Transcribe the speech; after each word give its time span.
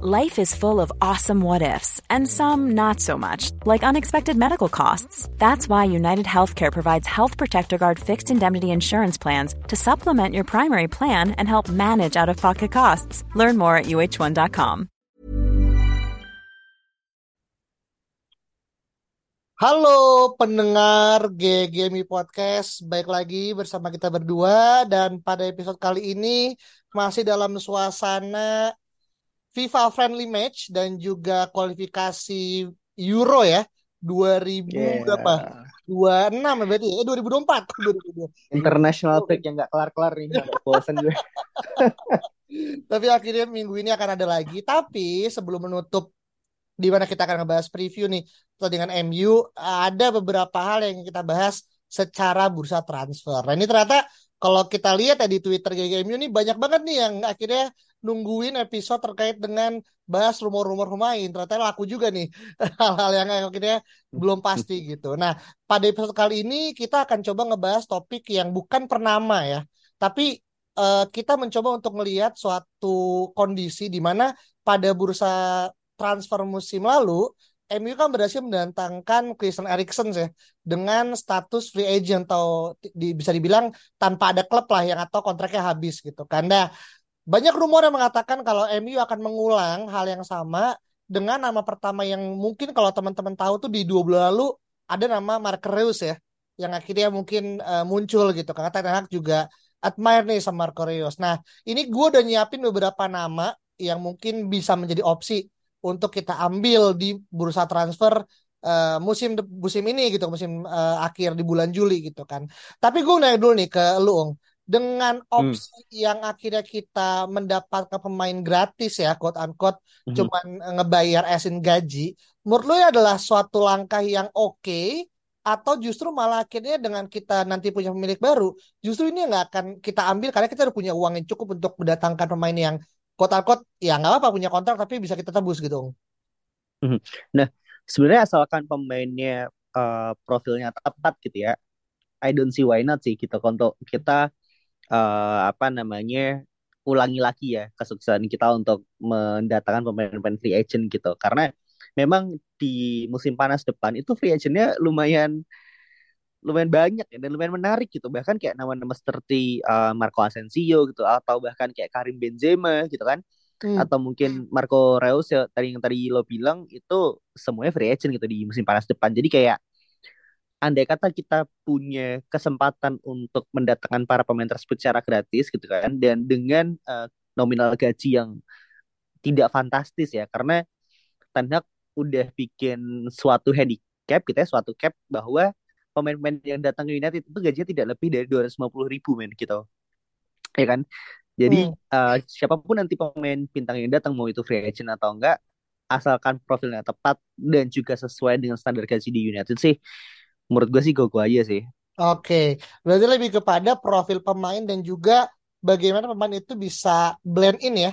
Life 0.00 0.40
is 0.40 0.56
full 0.56 0.80
of 0.80 0.88
awesome 1.04 1.44
what 1.44 1.60
ifs, 1.60 2.00
and 2.08 2.24
some 2.24 2.72
not 2.72 3.04
so 3.04 3.20
much, 3.20 3.52
like 3.68 3.84
unexpected 3.84 4.32
medical 4.32 4.72
costs. 4.72 5.28
That's 5.36 5.68
why 5.68 5.92
United 5.92 6.24
Healthcare 6.24 6.72
provides 6.72 7.04
Health 7.04 7.36
Protector 7.36 7.76
Guard 7.76 8.00
fixed 8.00 8.32
indemnity 8.32 8.72
insurance 8.72 9.20
plans 9.20 9.52
to 9.68 9.76
supplement 9.76 10.32
your 10.32 10.48
primary 10.48 10.88
plan 10.88 11.36
and 11.36 11.44
help 11.44 11.68
manage 11.68 12.16
out 12.16 12.32
of 12.32 12.40
pocket 12.40 12.72
costs. 12.72 13.28
Learn 13.36 13.60
more 13.60 13.76
at 13.76 13.92
uh1.com. 13.92 14.88
Halo 19.60 20.32
pendengar 20.40 21.28
GGMI 21.28 22.08
Podcast, 22.08 22.88
baik 22.88 23.04
lagi 23.04 23.52
bersama 23.52 23.92
kita 23.92 24.08
berdua 24.08 24.88
dan 24.88 25.20
pada 25.20 25.44
episode 25.44 25.76
kali 25.76 26.16
ini 26.16 26.56
masih 26.88 27.20
dalam 27.20 27.60
suasana 27.60 28.72
FIFA 29.50 29.90
friendly 29.90 30.26
match 30.30 30.70
dan 30.70 30.94
juga 30.96 31.50
kualifikasi 31.50 32.70
Euro 33.00 33.42
ya 33.42 33.66
2000 33.98 34.70
Yeah. 34.70 35.02
berapa? 35.04 35.34
26 35.90 36.38
ya 36.38 36.64
berarti 36.70 36.86
ya? 36.86 36.94
Eh 37.02 37.06
2024. 37.06 37.66
2024. 37.74 38.30
International 38.62 39.16
break 39.26 39.42
yang 39.42 39.54
nggak 39.58 39.70
kelar-kelar 39.74 40.12
nih, 40.14 40.28
bosen 40.62 40.94
gue. 41.02 41.10
Tapi 42.90 43.06
akhirnya 43.10 43.46
minggu 43.50 43.74
ini 43.78 43.90
akan 43.90 44.14
ada 44.14 44.26
lagi. 44.26 44.62
Tapi 44.62 45.26
sebelum 45.26 45.66
menutup 45.66 46.14
di 46.78 46.88
mana 46.88 47.04
kita 47.10 47.26
akan 47.26 47.42
ngebahas 47.44 47.66
preview 47.68 48.06
nih 48.06 48.22
atau 48.56 48.68
dengan 48.70 48.88
MU, 49.04 49.50
ada 49.58 50.14
beberapa 50.14 50.58
hal 50.62 50.86
yang 50.86 51.02
kita 51.02 51.20
bahas 51.26 51.66
secara 51.90 52.46
bursa 52.46 52.80
transfer. 52.86 53.42
Nah 53.42 53.54
ini 53.58 53.66
ternyata 53.66 54.06
kalau 54.40 54.64
kita 54.70 54.94
lihat 54.94 55.20
ya 55.20 55.28
di 55.28 55.42
Twitter 55.42 55.74
GGMU 55.74 56.16
nih 56.16 56.30
banyak 56.30 56.56
banget 56.56 56.80
nih 56.86 56.96
yang 57.02 57.14
akhirnya 57.26 57.74
nungguin 58.06 58.54
episode 58.56 59.00
terkait 59.04 59.36
dengan 59.44 59.78
bahas 60.08 60.36
rumor-rumor 60.44 60.88
pemain. 60.90 61.26
Ternyata 61.32 61.56
laku 61.60 61.84
juga 61.86 62.08
nih 62.10 62.26
hal-hal 62.80 63.10
yang 63.14 63.28
akhirnya 63.48 63.76
belum 64.10 64.38
pasti 64.46 64.74
gitu. 64.90 65.14
Nah 65.20 65.32
pada 65.68 65.84
episode 65.86 66.14
kali 66.16 66.42
ini 66.42 66.74
kita 66.74 67.06
akan 67.06 67.20
coba 67.26 67.42
ngebahas 67.54 67.84
topik 67.86 68.22
yang 68.30 68.48
bukan 68.56 68.90
per 68.90 68.98
nama 68.98 69.36
ya, 69.46 69.60
tapi 70.02 70.40
eh, 70.78 71.04
kita 71.14 71.32
mencoba 71.40 71.68
untuk 71.78 71.92
melihat 72.00 72.32
suatu 72.34 73.30
kondisi 73.38 73.86
di 73.92 74.00
mana 74.02 74.34
pada 74.66 74.88
bursa 74.96 75.28
transfer 75.98 76.40
musim 76.48 76.88
lalu 76.88 77.28
MU 77.70 77.94
kan 77.94 78.10
berhasil 78.10 78.42
mendatangkan 78.42 79.38
Christian 79.38 79.70
Eriksen 79.70 80.10
ya 80.10 80.26
dengan 80.66 81.14
status 81.14 81.70
free 81.70 81.86
agent 81.86 82.26
atau 82.26 82.74
di- 82.82 83.14
bisa 83.14 83.30
dibilang 83.30 83.70
tanpa 83.94 84.34
ada 84.34 84.42
klub 84.42 84.66
lah 84.74 84.82
yang 84.82 84.98
atau 84.98 85.22
kontraknya 85.22 85.62
habis 85.70 86.02
gitu 86.02 86.26
kan. 86.26 86.50
Nah, 86.50 86.66
banyak 87.32 87.54
rumor 87.60 87.80
yang 87.86 87.94
mengatakan 87.98 88.38
kalau 88.48 88.64
MU 88.68 88.98
akan 89.06 89.18
mengulang 89.26 89.78
hal 89.94 90.04
yang 90.12 90.24
sama 90.32 90.74
dengan 91.14 91.38
nama 91.44 91.60
pertama 91.68 92.02
yang 92.12 92.22
mungkin 92.44 92.68
kalau 92.76 92.90
teman-teman 92.96 93.34
tahu 93.40 93.54
tuh 93.62 93.70
di 93.76 93.80
dua 93.90 94.00
bulan 94.06 94.22
lalu 94.30 94.46
ada 94.92 95.06
nama 95.14 95.32
Mark 95.44 95.62
Reus 95.74 95.98
ya 96.08 96.14
yang 96.60 96.72
akhirnya 96.76 97.08
mungkin 97.08 97.42
eh, 97.62 97.84
muncul 97.88 98.26
gitu. 98.36 98.50
Karena 98.52 98.70
Ten 98.74 98.86
Hag 98.86 99.06
juga 99.08 99.48
admire 99.80 100.24
nih 100.28 100.38
sama 100.44 100.68
Marco 100.68 100.84
Reus. 100.84 101.16
Nah, 101.16 101.40
ini 101.64 101.88
gue 101.88 102.04
udah 102.12 102.20
nyiapin 102.20 102.60
beberapa 102.68 103.08
nama 103.08 103.56
yang 103.80 103.98
mungkin 104.04 104.52
bisa 104.52 104.76
menjadi 104.76 105.00
opsi 105.00 105.48
untuk 105.80 106.12
kita 106.12 106.36
ambil 106.36 106.92
di 106.92 107.16
bursa 107.32 107.64
transfer 107.64 108.14
eh, 108.60 108.98
musim 109.00 109.30
musim 109.48 109.84
ini 109.88 110.12
gitu, 110.14 110.28
musim 110.28 110.50
eh, 110.68 110.96
akhir 111.06 111.32
di 111.38 111.42
bulan 111.48 111.72
Juli 111.72 112.04
gitu 112.12 112.22
kan. 112.28 112.44
Tapi 112.76 113.00
gue 113.00 113.14
nanya 113.16 113.38
dulu 113.40 113.52
nih 113.56 113.68
ke 113.72 113.80
lu, 114.04 114.12
Ung. 114.12 114.30
Dengan 114.70 115.14
opsi 115.34 115.74
yang 116.04 116.18
akhirnya 116.30 116.62
kita 116.62 117.26
mendapatkan 117.36 117.98
pemain 118.06 118.38
gratis 118.46 118.92
ya, 119.04 119.10
quote 119.20 119.38
unquote, 119.42 119.78
Mhm. 120.06 120.14
cuman 120.16 120.44
ngebayar 120.78 121.24
asin 121.34 121.56
gaji, 121.66 122.14
menurut 122.46 122.64
lu 122.70 122.74
adalah 122.92 123.16
suatu 123.18 123.58
langkah 123.68 124.02
yang 124.16 124.28
oke 124.30 124.80
atau 125.42 125.72
justru 125.84 126.08
malah 126.14 126.44
akhirnya 126.44 126.76
dengan 126.84 127.04
kita 127.14 127.48
nanti 127.50 127.72
punya 127.74 127.90
pemilik 127.94 128.20
baru, 128.26 128.54
justru 128.84 129.10
ini 129.10 129.26
nggak 129.26 129.44
akan 129.50 129.64
kita 129.86 130.02
ambil 130.12 130.28
karena 130.34 130.48
kita 130.52 130.60
udah 130.68 130.76
punya 130.78 130.92
uang 130.94 131.12
yang 131.18 131.26
cukup 131.30 131.46
untuk 131.58 131.72
mendatangkan 131.80 132.26
pemain 132.30 132.56
yang 132.66 132.76
quote 133.18 133.32
unquote 133.34 133.62
ya 133.82 133.98
nggak 133.98 134.22
apa 134.22 134.28
punya 134.30 134.48
kontrak 134.54 134.76
tapi 134.78 134.94
bisa 135.02 135.18
kita 135.18 135.32
tebus 135.34 135.58
gitu. 135.64 135.90
Ung. 136.80 136.96
Nah, 137.36 137.48
sebenarnya 137.84 138.22
asalkan 138.28 138.62
pemainnya 138.70 139.50
eh, 139.76 140.12
profilnya 140.24 140.72
tepat 140.72 141.14
gitu 141.24 141.36
ya, 141.46 141.52
I 142.24 142.30
don't 142.36 142.52
see 142.54 142.64
why 142.66 142.80
not 142.84 143.00
sih 143.04 143.14
gitu 143.16 143.36
untuk 143.44 143.76
kita 143.84 144.32
eh, 144.92 145.38
apa 145.50 145.66
namanya 145.76 146.42
ulangi 146.88 147.18
lagi 147.26 147.46
ya 147.58 147.62
kesuksesan 147.78 148.24
kita 148.32 148.46
untuk 148.58 148.78
mendatangkan 149.02 149.82
pemain-pemain 149.86 150.38
free 150.42 150.54
agent 150.58 150.88
gitu. 150.94 151.10
Karena 151.22 151.42
memang 151.98 152.38
di 152.60 153.06
musim 153.12 153.34
panas 153.40 153.62
depan 153.68 153.92
itu 154.00 154.12
free 154.18 154.32
agentnya 154.36 154.74
lumayan 154.84 155.44
lumayan 156.40 156.72
banyak 156.72 157.04
ya 157.12 157.18
dan 157.20 157.30
lumayan 157.36 157.52
menarik 157.52 157.92
gitu 157.92 158.08
bahkan 158.08 158.40
kayak 158.40 158.56
nama-nama 158.56 158.96
seperti 158.96 159.60
uh, 159.68 159.92
Marco 159.92 160.24
Asensio 160.24 160.88
gitu 160.88 161.04
atau 161.04 161.36
bahkan 161.36 161.68
kayak 161.68 161.92
Karim 161.92 162.16
Benzema 162.16 162.88
gitu 162.88 163.04
kan 163.04 163.20
Hmm. 163.62 163.84
atau 163.84 164.00
mungkin 164.00 164.48
Marco 164.48 164.96
Reus 165.00 165.28
ya 165.32 165.44
tadi 165.52 165.76
yang 165.76 165.84
tadi 165.84 166.08
lo 166.08 166.24
bilang 166.24 166.64
itu 166.72 167.20
semuanya 167.36 167.72
free 167.76 167.92
agent 167.92 168.16
gitu 168.16 168.24
di 168.24 168.48
musim 168.48 168.64
panas 168.64 168.88
depan 168.88 169.12
jadi 169.12 169.28
kayak 169.28 169.58
andai 170.60 170.84
kata 170.84 171.08
kita 171.10 171.48
punya 171.66 172.20
kesempatan 172.32 173.00
untuk 173.04 173.44
mendatangkan 173.56 174.04
para 174.04 174.22
pemain 174.28 174.48
tersebut 174.48 174.76
secara 174.80 175.00
gratis 175.00 175.48
gitu 175.48 175.66
kan 175.66 175.96
dan 175.96 176.24
dengan 176.28 176.76
uh, 176.84 177.08
nominal 177.38 177.72
gaji 177.76 178.20
yang 178.20 178.30
tidak 179.24 179.48
fantastis 179.52 180.10
ya 180.16 180.24
karena 180.30 180.64
Ten 181.34 181.46
Hag 181.52 181.64
udah 181.98 182.26
bikin 182.38 183.08
suatu 183.12 183.50
handicap 183.52 184.20
gitu 184.26 184.38
ya 184.38 184.48
suatu 184.48 184.72
cap 184.78 184.94
bahwa 185.10 185.52
pemain-pemain 185.94 186.38
yang 186.46 186.60
datang 186.62 186.86
ke 186.88 186.92
United 186.96 187.22
itu 187.26 187.38
gajinya 187.42 187.68
tidak 187.68 187.86
lebih 187.96 188.08
dari 188.14 188.26
250 188.30 188.88
ribu 188.88 189.10
men 189.18 189.32
gitu 189.36 189.66
ya 190.58 190.66
kan 190.72 190.80
jadi 191.40 191.56
Hmm. 191.56 191.74
uh, 191.94 192.16
siapa 192.28 192.56
pun 192.60 192.76
nanti 192.80 192.94
pemain 193.00 193.40
bintang 193.54 193.76
yang 193.80 193.90
datang 193.92 194.12
mau 194.16 194.28
itu 194.30 194.42
free 194.46 194.62
agent 194.68 194.90
atau 194.92 195.16
enggak 195.16 195.36
asalkan 195.90 196.38
profilnya 196.46 196.82
tepat 196.86 197.18
dan 197.36 197.66
juga 197.70 197.94
sesuai 197.98 198.38
dengan 198.42 198.56
standar 198.60 198.86
gaji 198.86 199.08
di 199.10 199.20
United 199.32 199.56
sih 199.58 199.74
menurut 200.50 200.68
gue 200.74 200.82
sih 200.86 200.94
go-go 200.98 201.18
aja 201.26 201.40
sih 201.50 201.62
Oke, 202.00 202.34
berarti 202.84 203.06
lebih 203.12 203.30
kepada 203.36 203.70
profil 203.82 204.18
pemain 204.26 204.62
dan 204.68 204.78
juga 204.90 205.12
bagaimana 205.68 206.06
pemain 206.12 206.32
itu 206.40 206.52
bisa 206.64 206.90
blend 207.34 207.58
in 207.66 207.74
ya 207.84 207.90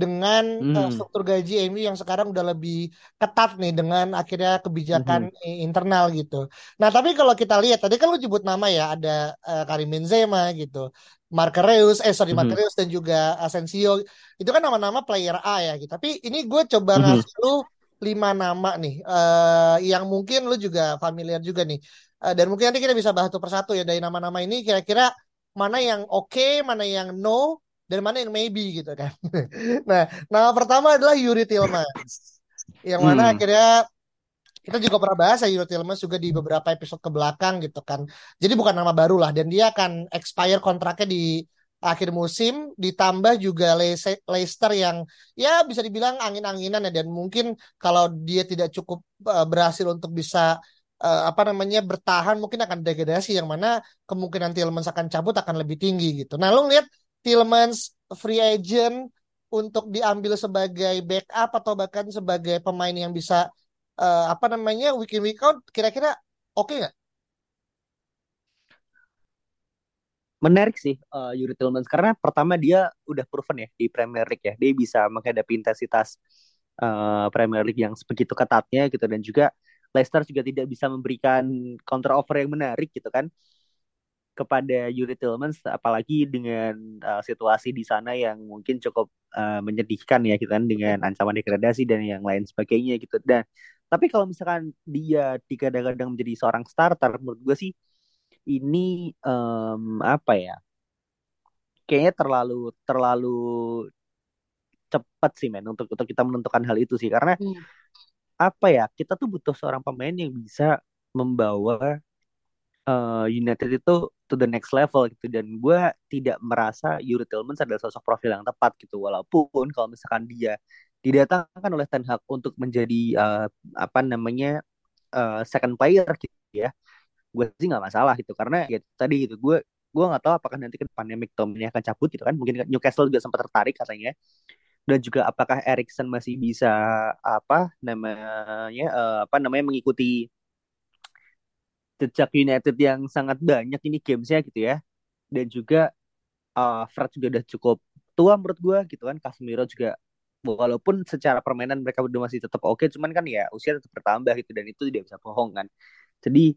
dengan 0.00 0.44
eh, 0.76 0.86
Hmm. 0.86 0.92
struktur 0.94 1.22
gaji 1.30 1.52
MU 1.66 1.80
yang 1.88 1.98
sekarang 1.98 2.26
udah 2.32 2.44
lebih 2.54 2.74
ketat 3.18 3.50
nih 3.60 3.72
dengan 3.78 4.06
akhirnya 4.20 4.50
kebijakan 4.64 5.22
i- 5.46 5.58
internal 5.66 6.04
gitu. 6.18 6.36
Nah, 6.80 6.88
tapi 6.94 7.08
kalau 7.18 7.34
kita 7.40 7.54
lihat 7.62 7.78
tadi 7.82 7.94
kan 7.98 8.06
lu 8.14 8.16
nyebut 8.22 8.42
nama 8.50 8.66
ya, 8.76 8.82
ada 8.94 9.08
eh, 9.48 9.62
Karim 9.68 9.88
Benzema 9.92 10.40
gitu, 10.60 10.78
Mark 11.36 11.54
Reus, 11.66 11.96
eh 12.06 12.14
sorry 12.18 12.30
Mhm. 12.30 12.58
Reus 12.58 12.74
dan 12.78 12.86
juga 12.96 13.14
Asensio. 13.44 13.90
Itu 14.40 14.50
kan 14.54 14.62
nama-nama 14.66 15.00
player 15.06 15.34
A 15.42 15.52
ya 15.66 15.70
gitu. 15.80 15.90
Tapi 15.96 16.08
ini 16.26 16.38
gue 16.50 16.62
coba 16.72 16.92
Mhm. 16.94 17.02
ngasih 17.02 17.32
lu 17.42 17.48
lima 18.06 18.28
nama 18.42 18.68
nih 18.82 18.92
eh, 19.10 19.76
yang 19.90 20.04
mungkin 20.12 20.40
lu 20.50 20.54
juga 20.64 20.82
familiar 21.04 21.40
juga 21.48 21.62
nih. 21.70 21.78
Eh, 22.24 22.32
dan 22.36 22.44
mungkin 22.50 22.64
nanti 22.70 22.80
kita 22.84 22.94
bisa 23.00 23.10
bahas 23.14 23.28
satu 23.30 23.40
persatu 23.44 23.70
ya 23.78 23.82
dari 23.88 24.00
nama-nama 24.04 24.38
ini 24.44 24.54
kira-kira 24.66 25.02
mana 25.60 25.76
yang 25.88 26.00
oke, 26.14 26.62
mana 26.68 26.84
yang 26.86 27.08
no, 27.24 27.58
dan 27.90 27.98
mana 28.06 28.16
yang 28.22 28.30
maybe 28.36 28.62
gitu 28.78 28.90
kan. 29.00 29.10
Nah, 29.90 30.02
nama 30.32 30.50
pertama 30.58 30.88
adalah 30.96 31.14
Yuri 31.18 31.42
Tillmans. 31.50 32.12
Yang 32.90 33.02
mana 33.08 33.22
Hmm. 33.22 33.32
akhirnya 33.34 33.64
kita 34.66 34.76
juga 34.84 34.96
pernah 35.00 35.16
bahas 35.22 35.38
ya 35.44 35.48
Yuri 35.54 35.66
Tillmans 35.70 36.00
juga 36.04 36.16
di 36.20 36.28
beberapa 36.34 36.68
episode 36.74 37.00
ke 37.00 37.10
belakang 37.16 37.54
gitu 37.64 37.80
kan. 37.80 38.04
Jadi 38.42 38.52
bukan 38.58 38.74
nama 38.76 38.92
baru 38.92 39.16
lah 39.22 39.30
dan 39.36 39.46
dia 39.48 39.72
akan 39.72 40.10
expire 40.12 40.60
kontraknya 40.60 41.06
di 41.08 41.40
akhir 41.78 42.10
musim 42.10 42.74
ditambah 42.74 43.38
juga 43.38 43.78
Leicester 44.26 44.70
yang 44.74 45.06
ya 45.38 45.62
bisa 45.62 45.78
dibilang 45.86 46.18
angin-anginan 46.18 46.90
ya 46.90 46.92
dan 47.02 47.06
mungkin 47.06 47.54
kalau 47.78 48.10
dia 48.10 48.42
tidak 48.42 48.74
cukup 48.74 48.98
eh, 49.30 49.46
berhasil 49.46 49.86
untuk 49.86 50.10
bisa 50.10 50.58
eh, 50.98 51.22
apa 51.30 51.42
namanya 51.46 51.78
bertahan 51.86 52.36
mungkin 52.42 52.60
akan 52.66 52.82
degradasi 52.82 53.38
yang 53.38 53.46
mana 53.46 53.78
kemungkinan 54.10 54.50
Tillmans 54.56 54.90
akan 54.90 55.06
cabut 55.06 55.34
akan 55.38 55.54
lebih 55.62 55.78
tinggi 55.78 56.26
gitu. 56.26 56.34
Nah, 56.34 56.50
lu 56.50 56.66
lihat 56.66 56.86
Tillmans 57.22 57.94
free 58.18 58.42
agent 58.42 59.14
untuk 59.48 59.88
diambil 59.94 60.36
sebagai 60.36 61.00
backup 61.06 61.50
atau 61.62 61.72
bahkan 61.78 62.04
sebagai 62.10 62.58
pemain 62.60 62.92
yang 62.92 63.14
bisa 63.14 63.46
eh, 64.02 64.24
apa 64.34 64.46
namanya 64.50 64.98
week 64.98 65.14
in 65.14 65.22
week 65.22 65.38
out 65.46 65.62
kira-kira 65.70 66.10
oke 66.58 66.74
nggak? 66.74 66.94
Menarik 70.38 70.78
sih 70.78 70.96
uh, 71.10 71.34
Yuri 71.34 71.54
Tillmans 71.58 71.90
karena 71.90 72.14
pertama 72.14 72.54
dia 72.54 72.90
udah 73.10 73.26
proven 73.26 73.66
ya 73.66 73.68
di 73.74 73.86
Premier 73.90 74.26
League 74.30 74.44
ya. 74.44 74.54
Dia 74.54 74.70
bisa 74.74 75.00
menghadapi 75.10 75.52
intensitas 75.58 76.14
uh, 76.82 77.26
Premier 77.34 77.62
League 77.66 77.80
yang 77.82 77.94
sebegitu 77.98 78.34
ketatnya 78.38 78.86
gitu. 78.90 79.04
Dan 79.10 79.20
juga 79.22 79.50
Leicester 79.94 80.22
juga 80.28 80.42
tidak 80.46 80.66
bisa 80.70 80.86
memberikan 80.86 81.44
counter 81.82 82.12
offer 82.14 82.44
yang 82.44 82.50
menarik 82.54 82.92
gitu 82.94 83.08
kan 83.10 83.26
kepada 84.38 84.86
Yuri 84.94 85.18
Tillmans 85.18 85.58
apalagi 85.66 86.22
dengan 86.30 86.78
uh, 87.02 87.22
situasi 87.26 87.74
di 87.74 87.82
sana 87.82 88.14
yang 88.14 88.38
mungkin 88.46 88.78
cukup 88.78 89.10
uh, 89.34 89.58
menyedihkan 89.66 90.22
ya 90.22 90.38
gitu 90.38 90.46
kan 90.54 90.62
dengan 90.70 91.02
ancaman 91.02 91.34
degradasi 91.42 91.82
dan 91.82 92.06
yang 92.06 92.22
lain 92.22 92.46
sebagainya 92.46 92.94
gitu. 93.02 93.18
Dan 93.26 93.42
tapi 93.90 94.06
kalau 94.06 94.30
misalkan 94.30 94.70
dia 94.86 95.42
digadang-gadang 95.50 96.14
menjadi 96.14 96.32
seorang 96.38 96.62
starter 96.70 97.18
menurut 97.18 97.40
gue 97.42 97.56
sih 97.58 97.70
ini 98.48 99.12
um, 99.22 100.00
apa 100.00 100.32
ya 100.40 100.56
kayaknya 101.88 102.12
terlalu 102.20 102.72
terlalu 102.88 103.28
cepat 104.92 105.32
sih 105.40 105.48
men 105.52 105.64
untuk 105.68 105.88
untuk 105.88 106.06
kita 106.08 106.22
menentukan 106.24 106.62
hal 106.68 106.76
itu 106.76 106.94
sih. 107.00 107.08
Karena 107.12 107.36
hmm. 107.36 107.60
apa 108.40 108.66
ya 108.72 108.84
kita 108.92 109.16
tuh 109.20 109.28
butuh 109.28 109.54
seorang 109.56 109.80
pemain 109.84 110.12
yang 110.12 110.32
bisa 110.32 110.80
membawa 111.16 112.00
uh, 112.88 113.26
United 113.28 113.80
itu 113.80 113.94
to 114.28 114.34
the 114.36 114.48
next 114.48 114.72
level 114.76 115.08
gitu. 115.08 115.26
Dan 115.28 115.60
gue 115.60 115.80
tidak 116.12 116.36
merasa 116.44 117.00
Yuri 117.00 117.24
Tillmans 117.28 117.60
adalah 117.64 117.80
sosok 117.80 118.04
profil 118.04 118.36
yang 118.36 118.44
tepat 118.44 118.76
gitu. 118.80 119.00
Walaupun 119.04 119.72
kalau 119.72 119.88
misalkan 119.92 120.28
dia 120.28 120.56
didatangkan 121.04 121.70
oleh 121.72 121.86
Ten 121.88 122.04
Hag 122.08 122.20
untuk 122.28 122.52
menjadi 122.60 123.02
uh, 123.16 123.46
apa 123.78 124.00
namanya 124.02 124.60
uh, 125.14 125.40
second 125.46 125.78
player 125.78 126.08
gitu 126.18 126.34
ya 126.52 126.70
gue 127.36 127.44
sih 127.60 127.66
nggak 127.70 127.84
masalah 127.88 128.14
gitu. 128.20 128.32
Karena 128.36 128.64
ya 128.72 128.78
tadi 129.00 129.14
gitu 129.28 129.34
gue 129.40 129.56
gue 129.94 130.04
nggak 130.04 130.22
tahu 130.24 130.34
apakah 130.38 130.58
nanti 130.60 130.76
ke 130.80 130.84
depannya 130.88 131.16
McTominay 131.16 131.68
akan 131.72 131.82
cabut 131.88 132.08
gitu 132.12 132.24
kan. 132.28 132.34
Mungkin 132.38 132.54
Newcastle 132.70 133.06
juga 133.10 133.20
sempat 133.24 133.40
tertarik 133.48 133.74
katanya. 133.80 134.12
Dan 134.88 134.98
juga 135.04 135.20
apakah 135.28 135.60
Erikson 135.68 136.08
masih 136.08 136.34
bisa 136.40 136.68
apa 137.20 137.68
namanya 137.84 138.72
uh, 138.72 139.18
apa 139.28 139.36
namanya 139.36 139.64
mengikuti 139.68 140.32
jejak 141.98 142.30
United 142.32 142.76
yang 142.78 143.00
sangat 143.10 143.38
banyak 143.42 143.80
ini 143.88 143.98
gamesnya 144.00 144.38
gitu 144.46 144.58
ya. 144.68 144.76
Dan 145.28 145.46
juga 145.50 145.92
uh, 146.56 146.84
Fred 146.92 147.10
juga 147.16 147.26
udah 147.38 147.44
cukup 147.52 147.76
tua 148.16 148.34
menurut 148.38 148.58
gue 148.60 148.78
gitu 148.96 149.04
kan. 149.08 149.16
Casemiro 149.20 149.64
juga 149.68 149.98
walaupun 150.46 151.02
secara 151.04 151.42
permainan 151.42 151.82
mereka 151.84 152.00
berdua 152.04 152.30
masih 152.30 152.40
tetap 152.40 152.62
oke 152.64 152.78
okay, 152.80 152.88
cuman 152.94 153.10
kan 153.10 153.24
ya 153.26 153.50
usia 153.52 153.76
tetap 153.76 153.92
bertambah 153.92 154.34
gitu. 154.40 154.50
Dan 154.56 154.64
itu 154.72 154.82
tidak 154.88 155.02
bisa 155.10 155.16
bohong 155.20 155.50
kan. 155.58 155.66
Jadi 156.24 156.56